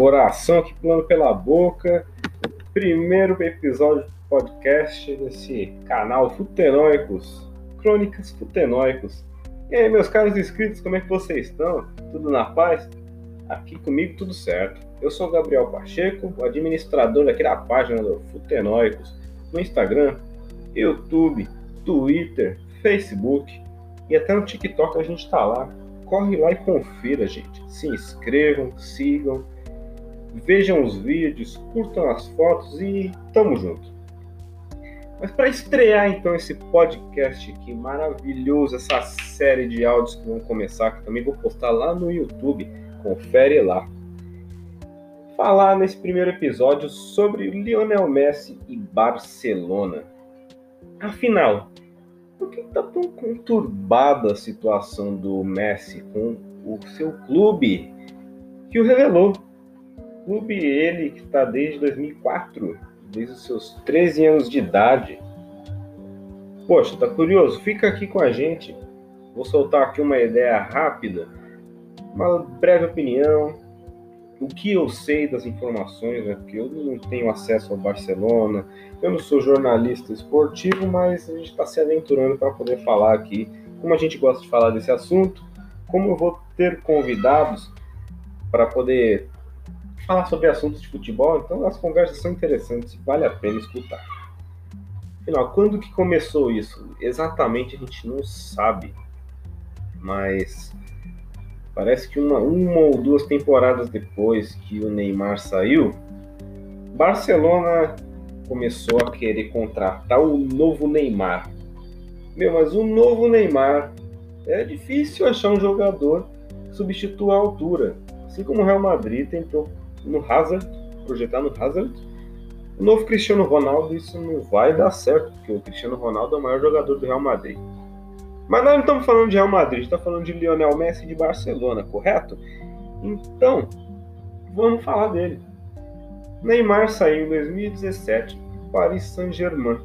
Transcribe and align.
coração 0.00 0.60
aqui 0.60 0.72
pulando 0.80 1.04
pela 1.04 1.30
boca. 1.34 2.06
Primeiro 2.72 3.36
episódio 3.42 4.04
do 4.04 4.12
podcast 4.30 5.14
desse 5.14 5.74
canal 5.84 6.30
Futenóicos, 6.30 7.46
Crônicas 7.82 8.30
Futenóicos. 8.30 9.22
E 9.70 9.76
aí, 9.76 9.90
meus 9.90 10.08
caros 10.08 10.38
inscritos, 10.38 10.80
como 10.80 10.96
é 10.96 11.02
que 11.02 11.06
vocês 11.06 11.48
estão? 11.48 11.86
Tudo 12.12 12.30
na 12.30 12.46
paz? 12.46 12.88
Aqui 13.46 13.78
comigo 13.78 14.16
tudo 14.16 14.32
certo. 14.32 14.80
Eu 15.02 15.10
sou 15.10 15.30
Gabriel 15.30 15.66
Pacheco, 15.66 16.32
administrador 16.42 17.28
aqui 17.28 17.42
da 17.42 17.56
página 17.56 18.02
do 18.02 18.22
Futenóicos, 18.32 19.14
no 19.52 19.60
Instagram, 19.60 20.16
YouTube, 20.74 21.46
Twitter, 21.84 22.58
Facebook 22.80 23.52
e 24.08 24.16
até 24.16 24.32
no 24.32 24.46
TikTok 24.46 24.98
a 24.98 25.02
gente 25.02 25.28
tá 25.28 25.44
lá. 25.44 25.68
Corre 26.06 26.38
lá 26.38 26.52
e 26.52 26.56
confira, 26.56 27.26
gente. 27.26 27.62
Se 27.70 27.86
inscrevam, 27.86 28.72
sigam, 28.78 29.44
vejam 30.34 30.82
os 30.82 30.96
vídeos, 30.96 31.56
curtam 31.72 32.10
as 32.10 32.28
fotos 32.28 32.80
e 32.80 33.10
tamo 33.32 33.56
junto. 33.56 33.90
Mas 35.20 35.30
para 35.32 35.48
estrear 35.48 36.10
então 36.10 36.34
esse 36.34 36.54
podcast 36.54 37.52
aqui 37.52 37.74
maravilhoso, 37.74 38.76
essa 38.76 39.02
série 39.02 39.68
de 39.68 39.84
áudios 39.84 40.14
que 40.14 40.26
vão 40.26 40.40
começar, 40.40 40.92
que 40.92 41.04
também 41.04 41.22
vou 41.22 41.34
postar 41.34 41.70
lá 41.70 41.94
no 41.94 42.10
YouTube, 42.10 42.66
confere 43.02 43.60
lá. 43.60 43.86
Falar 45.36 45.76
nesse 45.76 45.96
primeiro 45.98 46.30
episódio 46.30 46.88
sobre 46.88 47.50
Lionel 47.50 48.08
Messi 48.08 48.58
e 48.66 48.76
Barcelona. 48.76 50.04
Afinal, 51.00 51.70
por 52.38 52.50
que 52.50 52.60
está 52.60 52.82
tão 52.82 53.02
conturbada 53.02 54.32
a 54.32 54.36
situação 54.36 55.14
do 55.14 55.44
Messi 55.44 56.02
com 56.14 56.36
o 56.64 56.78
seu 56.96 57.12
clube 57.26 57.92
que 58.70 58.80
o 58.80 58.84
revelou? 58.84 59.49
Clube 60.30 60.54
ele 60.54 61.10
que 61.10 61.22
está 61.22 61.44
desde 61.44 61.80
2004, 61.80 62.78
desde 63.10 63.32
os 63.32 63.44
seus 63.44 63.74
13 63.84 64.26
anos 64.26 64.48
de 64.48 64.60
idade. 64.60 65.18
Poxa, 66.68 66.96
tá 66.96 67.08
curioso? 67.08 67.60
Fica 67.62 67.88
aqui 67.88 68.06
com 68.06 68.22
a 68.22 68.30
gente. 68.30 68.72
Vou 69.34 69.44
soltar 69.44 69.88
aqui 69.88 70.00
uma 70.00 70.16
ideia 70.20 70.56
rápida, 70.58 71.26
uma 72.14 72.38
breve 72.38 72.84
opinião, 72.84 73.58
o 74.40 74.46
que 74.46 74.70
eu 74.70 74.88
sei 74.88 75.26
das 75.26 75.44
informações, 75.44 76.24
né? 76.24 76.36
porque 76.36 76.60
eu 76.60 76.68
não 76.68 76.96
tenho 76.96 77.28
acesso 77.28 77.72
ao 77.72 77.76
Barcelona, 77.76 78.64
eu 79.02 79.10
não 79.10 79.18
sou 79.18 79.40
jornalista 79.40 80.12
esportivo, 80.12 80.86
mas 80.86 81.28
a 81.28 81.36
gente 81.36 81.50
está 81.50 81.66
se 81.66 81.80
aventurando 81.80 82.38
para 82.38 82.52
poder 82.52 82.76
falar 82.84 83.14
aqui 83.14 83.48
como 83.80 83.92
a 83.92 83.98
gente 83.98 84.16
gosta 84.16 84.40
de 84.44 84.48
falar 84.48 84.70
desse 84.70 84.92
assunto, 84.92 85.44
como 85.88 86.10
eu 86.10 86.16
vou 86.16 86.38
ter 86.56 86.82
convidados 86.82 87.68
para 88.48 88.66
poder 88.66 89.28
falar 90.06 90.26
sobre 90.26 90.48
assuntos 90.48 90.80
de 90.80 90.88
futebol, 90.88 91.40
então 91.40 91.66
as 91.66 91.76
conversas 91.76 92.18
são 92.18 92.32
interessantes, 92.32 92.94
vale 93.04 93.24
a 93.24 93.30
pena 93.30 93.58
escutar. 93.58 94.04
Afinal, 95.22 95.50
quando 95.52 95.78
que 95.78 95.92
começou 95.92 96.50
isso? 96.50 96.88
Exatamente 97.00 97.76
a 97.76 97.78
gente 97.78 98.06
não 98.08 98.22
sabe, 98.24 98.94
mas 100.00 100.72
Parece 101.74 102.08
que 102.08 102.18
uma, 102.18 102.38
uma 102.38 102.78
ou 102.78 102.98
duas 103.00 103.24
temporadas 103.24 103.88
depois 103.88 104.54
que 104.54 104.80
o 104.80 104.90
Neymar 104.90 105.38
saiu, 105.38 105.92
Barcelona 106.94 107.96
começou 108.48 108.98
a 108.98 109.10
querer 109.10 109.44
contratar 109.44 110.20
o 110.20 110.36
novo 110.36 110.88
Neymar. 110.88 111.48
Meu, 112.36 112.52
mas 112.52 112.74
o 112.74 112.84
novo 112.84 113.28
Neymar 113.28 113.92
é 114.46 114.64
difícil 114.64 115.26
achar 115.26 115.50
um 115.50 115.60
jogador 115.60 116.26
que 116.68 116.76
substitua 116.76 117.34
a 117.34 117.38
altura. 117.38 117.96
Assim 118.26 118.42
como 118.42 118.60
o 118.60 118.64
Real 118.64 118.80
Madrid 118.80 119.28
tentou 119.28 119.68
no 120.04 120.24
Hazard, 120.30 120.66
projetar 121.06 121.40
no 121.40 121.52
Hazard, 121.58 121.92
o 122.78 122.82
novo 122.82 123.04
Cristiano 123.04 123.44
Ronaldo, 123.44 123.94
isso 123.94 124.18
não 124.18 124.40
vai 124.40 124.74
dar 124.74 124.90
certo, 124.90 125.30
porque 125.32 125.52
o 125.52 125.60
Cristiano 125.60 125.96
Ronaldo 125.96 126.36
é 126.36 126.38
o 126.38 126.42
maior 126.42 126.60
jogador 126.60 126.98
do 126.98 127.04
Real 127.04 127.20
Madrid. 127.20 127.58
Mas 128.48 128.64
nós 128.64 128.72
não 128.72 128.80
estamos 128.80 129.06
falando 129.06 129.28
de 129.28 129.36
Real 129.36 129.48
Madrid, 129.48 129.82
estamos 129.82 130.04
falando 130.04 130.24
de 130.24 130.32
Lionel 130.32 130.76
Messi 130.76 131.06
de 131.06 131.14
Barcelona, 131.14 131.84
correto? 131.84 132.38
Então, 133.02 133.68
vamos 134.54 134.82
falar 134.82 135.08
dele. 135.08 135.40
Neymar 136.42 136.88
saiu 136.88 137.26
em 137.26 137.28
2017 137.28 138.40
Paris 138.72 139.04
Saint-Germain. 139.04 139.78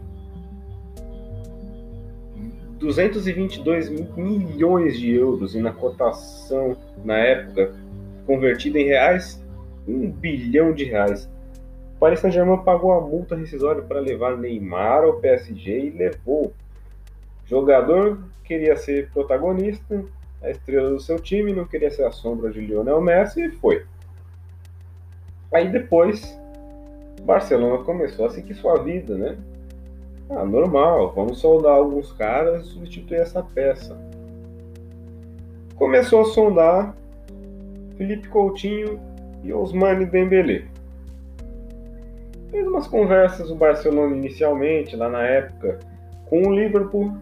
222 2.79 3.89
milhões 4.15 4.97
de 4.97 5.11
euros 5.11 5.53
e 5.53 5.59
na 5.59 5.71
cotação 5.71 6.77
na 7.03 7.17
época 7.17 7.73
convertida 8.25 8.79
em 8.79 8.85
reais, 8.85 9.43
um 9.87 10.09
bilhão 10.09 10.73
de 10.73 10.83
reais. 10.83 11.29
Paris 11.99 12.19
Saint-Germain 12.19 12.63
pagou 12.63 12.91
a 12.91 13.01
multa 13.01 13.35
rescisória 13.35 13.81
para 13.81 13.99
levar 13.99 14.37
Neymar 14.37 15.03
ao 15.03 15.19
PSG 15.19 15.87
e 15.87 15.89
levou. 15.91 16.53
Jogador 17.45 18.19
queria 18.43 18.75
ser 18.75 19.09
protagonista, 19.11 20.03
a 20.41 20.49
estrela 20.49 20.89
do 20.89 20.99
seu 20.99 21.19
time, 21.19 21.53
não 21.53 21.65
queria 21.65 21.89
ser 21.89 22.03
a 22.03 22.11
sombra 22.11 22.51
de 22.51 22.59
Lionel 22.59 23.01
Messi 23.01 23.45
e 23.45 23.51
foi. 23.51 23.85
Aí 25.51 25.71
depois, 25.71 26.37
Barcelona 27.21 27.83
começou 27.83 28.25
a 28.25 28.29
seguir 28.29 28.53
sua 28.55 28.83
vida, 28.83 29.15
né? 29.17 29.37
Ah, 30.29 30.43
normal, 30.43 31.13
vamos 31.13 31.39
soldar 31.39 31.75
alguns 31.75 32.11
caras 32.11 32.65
e 32.65 32.69
substituir 32.69 33.19
essa 33.19 33.43
peça. 33.43 33.97
Começou 35.75 36.21
a 36.21 36.25
sondar 36.25 36.95
Felipe 37.97 38.27
Coutinho 38.27 38.99
e 39.45 39.53
Osmane 39.53 40.05
Dembélé. 40.05 40.65
Fez 42.49 42.67
umas 42.67 42.87
conversas 42.87 43.51
o 43.51 43.55
Barcelona 43.55 44.15
inicialmente, 44.15 44.95
lá 44.95 45.07
na 45.07 45.21
época, 45.21 45.79
com 46.25 46.47
o 46.47 46.53
Liverpool 46.53 47.15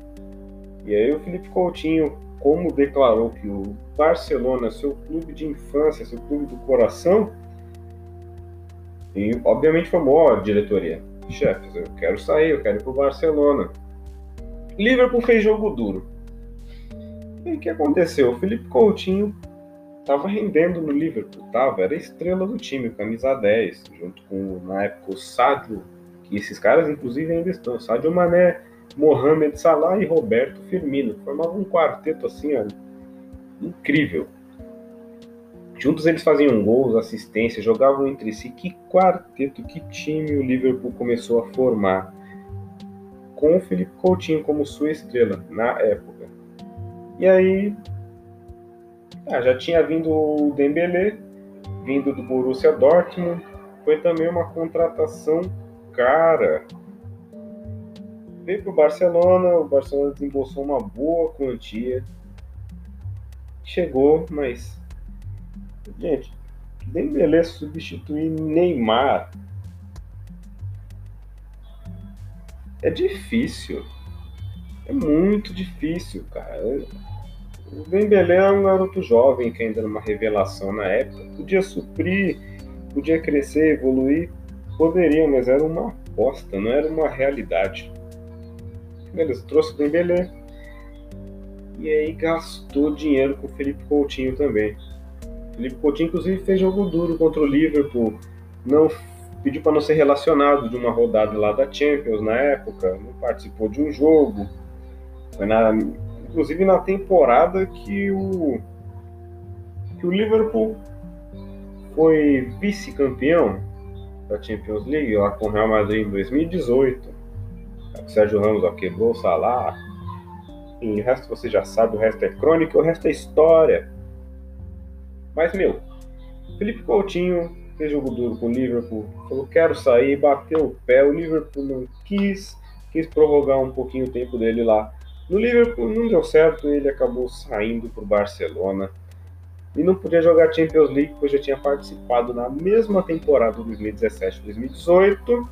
e 0.86 0.96
aí 0.96 1.12
o 1.14 1.20
Felipe 1.20 1.50
Coutinho, 1.50 2.18
como 2.40 2.72
declarou 2.72 3.30
que 3.30 3.48
o 3.48 3.76
Barcelona 3.96 4.68
é 4.68 4.72
seu 4.72 4.96
clube 5.08 5.34
de 5.34 5.46
infância, 5.46 6.06
seu 6.06 6.20
clube 6.20 6.46
do 6.48 6.58
coração, 6.58 7.32
e 9.16 9.40
obviamente 9.46 9.90
falou, 9.90 10.16
ó, 10.16 10.36
diretoria, 10.38 11.02
chefes, 11.30 11.76
eu 11.76 11.84
quero 11.98 12.20
sair, 12.20 12.50
eu 12.50 12.62
quero 12.62 12.80
ir 12.80 12.84
pro 12.84 12.94
Barcelona. 12.94 13.70
Liverpool 14.78 15.22
fez 15.22 15.44
jogo 15.44 15.70
duro. 15.70 16.06
E 17.46 17.54
o 17.54 17.60
que 17.60 17.70
aconteceu? 17.70 18.32
O 18.32 18.40
Felipe 18.40 18.68
Coutinho 18.68 19.34
estava 20.04 20.28
rendendo 20.28 20.82
no 20.82 20.92
Liverpool, 20.92 21.48
tava, 21.52 21.82
era 21.82 21.96
estrela 21.96 22.46
do 22.46 22.58
time, 22.58 22.90
camisa 22.90 23.34
10, 23.34 23.84
junto 23.98 24.22
com, 24.24 24.60
na 24.66 24.84
época, 24.84 25.14
o 25.14 25.18
Sadio, 25.18 25.82
que 26.24 26.36
esses 26.36 26.60
caras 26.60 26.90
inclusive 26.90 27.32
ainda 27.32 27.50
estão, 27.50 27.80
Sadio 27.80 28.12
Mané, 28.12 28.60
Mohamed 28.98 29.60
Salah 29.60 29.98
e 29.98 30.06
Roberto 30.06 30.62
Firmino. 30.70 31.16
Formavam 31.24 31.62
um 31.62 31.66
quarteto 31.66 32.28
assim, 32.28 32.54
ó, 32.56 32.66
incrível. 33.62 34.28
Juntos 35.80 36.06
eles 36.06 36.22
faziam 36.22 36.64
gols, 36.64 36.96
assistência, 36.96 37.64
jogavam 37.64 38.08
entre 38.08 38.32
si. 38.32 38.50
Que 38.50 38.76
quarteto, 38.90 39.64
que 39.64 39.80
time 39.90 40.36
o 40.36 40.44
Liverpool 40.44 40.92
começou 40.92 41.44
a 41.44 41.54
formar. 41.54 42.14
Com 43.36 43.58
o 43.58 43.60
Felipe 43.60 43.92
Coutinho 43.98 44.44
como 44.44 44.66
sua 44.66 44.92
estrela 44.92 45.44
na 45.50 45.80
época. 45.80 46.30
E 47.20 47.28
aí, 47.28 47.76
ah, 49.38 49.42
já 49.42 49.58
tinha 49.58 49.86
vindo 49.86 50.10
o 50.10 50.54
Dembélé, 50.56 51.18
vindo 51.84 52.14
do 52.14 52.24
Borussia 52.24 52.72
Dortmund. 52.72 53.44
Foi 53.84 54.00
também 54.00 54.30
uma 54.30 54.50
contratação 54.50 55.42
cara 55.92 56.66
veio 58.44 58.62
para 58.62 58.72
o 58.72 58.76
Barcelona, 58.76 59.56
o 59.58 59.68
Barcelona 59.68 60.14
desembolsou 60.14 60.64
uma 60.64 60.80
boa 60.80 61.32
quantia. 61.34 62.04
Chegou, 63.64 64.26
mas. 64.30 64.78
Gente, 65.98 66.32
Dembélé 66.88 67.44
substituir 67.44 68.30
Neymar 68.30 69.32
é 72.82 72.90
difícil. 72.90 73.86
É 74.86 74.92
muito 74.92 75.54
difícil, 75.54 76.26
cara. 76.32 76.62
O 77.78 77.90
Dembélé 77.90 78.36
é 78.36 78.52
um 78.52 78.64
garoto 78.64 79.02
jovem 79.02 79.52
que 79.52 79.64
ainda 79.64 79.80
era 79.80 79.88
uma 79.88 80.00
revelação 80.00 80.72
na 80.72 80.86
época. 80.86 81.24
Podia 81.36 81.62
suprir, 81.62 82.40
podia 82.94 83.20
crescer, 83.20 83.80
evoluir. 83.80 84.30
Poderia, 84.78 85.28
mas 85.28 85.48
era 85.48 85.64
uma 85.64 85.90
aposta, 85.90 86.60
não 86.60 86.72
era 86.72 86.88
uma 86.88 87.10
realidade. 87.10 87.92
Beleza, 89.14 89.44
trouxe 89.48 89.74
o 89.74 89.78
Dembélé. 89.78 90.30
E 91.80 91.90
aí 91.90 92.14
gastou 92.14 92.94
dinheiro 92.94 93.36
com 93.38 93.48
o 93.48 93.50
Felipe 93.50 93.84
Coutinho 93.86 94.36
também. 94.36 94.76
O 95.52 95.56
Felipe 95.56 95.76
Coutinho, 95.76 96.08
inclusive, 96.08 96.44
fez 96.44 96.60
jogo 96.60 96.86
duro 96.86 97.18
contra 97.18 97.42
o 97.42 97.46
Liverpool. 97.46 98.14
Não 98.66 98.90
pediu 99.44 99.62
para 99.62 99.74
não 99.74 99.82
ser 99.82 99.94
relacionado 99.96 100.70
de 100.70 100.76
uma 100.76 100.92
rodada 100.92 101.38
lá 101.38 101.52
da 101.52 101.72
Champions 101.72 102.22
na 102.22 102.34
época. 102.34 102.98
Não 103.04 103.14
participou 103.20 103.68
de 103.68 103.82
um 103.82 103.92
jogo. 103.92 104.48
Foi 105.36 105.46
na, 105.46 105.74
inclusive 106.34 106.66
na 106.66 106.80
temporada 106.80 107.68
que 107.68 108.10
o, 108.10 108.60
que 110.00 110.08
o 110.08 110.12
Liverpool 110.12 110.76
foi 111.94 112.52
vice-campeão 112.60 113.62
da 114.28 114.42
Champions 114.42 114.84
League 114.88 115.16
lá 115.16 115.30
com 115.32 115.46
o 115.46 115.50
Real 115.50 115.68
Madrid 115.68 116.08
em 116.08 116.10
2018. 116.10 117.08
O 118.04 118.10
Sérgio 118.10 118.42
Ramos 118.42 118.64
ó, 118.64 118.72
quebrou 118.72 119.12
o 119.12 119.16
Salah. 119.16 119.78
E 120.82 121.00
o 121.00 121.04
resto 121.04 121.30
você 121.30 121.48
já 121.48 121.64
sabe, 121.64 121.96
o 121.96 122.00
resto 122.00 122.26
é 122.26 122.30
crônica, 122.30 122.78
o 122.78 122.82
resto 122.82 123.08
é 123.08 123.12
história. 123.12 123.92
Mas, 125.36 125.54
meu, 125.54 125.80
Felipe 126.58 126.82
Coutinho 126.82 127.56
fez 127.78 127.92
jogo 127.92 128.10
duro 128.10 128.38
com 128.38 128.48
o 128.48 128.52
Liverpool, 128.52 129.06
falou 129.30 129.48
quero 129.48 129.76
sair, 129.76 130.18
bateu 130.18 130.66
o 130.66 130.76
pé, 130.86 131.04
o 131.04 131.14
Liverpool 131.14 131.64
não 131.64 131.88
quis, 132.06 132.58
quis 132.92 133.08
prorrogar 133.08 133.60
um 133.60 133.72
pouquinho 133.72 134.06
o 134.06 134.10
tempo 134.10 134.38
dele 134.38 134.64
lá. 134.64 134.92
No 135.30 135.40
Liverpool 135.40 135.90
não 135.90 136.08
deu 136.08 136.24
certo, 136.24 136.68
ele 136.68 136.90
acabou 136.90 137.30
saindo 137.30 137.90
para 137.90 138.04
o 138.04 138.06
Barcelona 138.06 138.90
e 139.76 139.84
não 139.84 139.96
podia 139.96 140.22
jogar 140.22 140.54
Champions 140.54 140.90
League, 140.90 141.16
pois 141.20 141.32
já 141.32 141.40
tinha 141.40 141.58
participado 141.58 142.34
na 142.34 142.50
mesma 142.50 143.02
temporada 143.02 143.58
2017-2018 143.58 145.48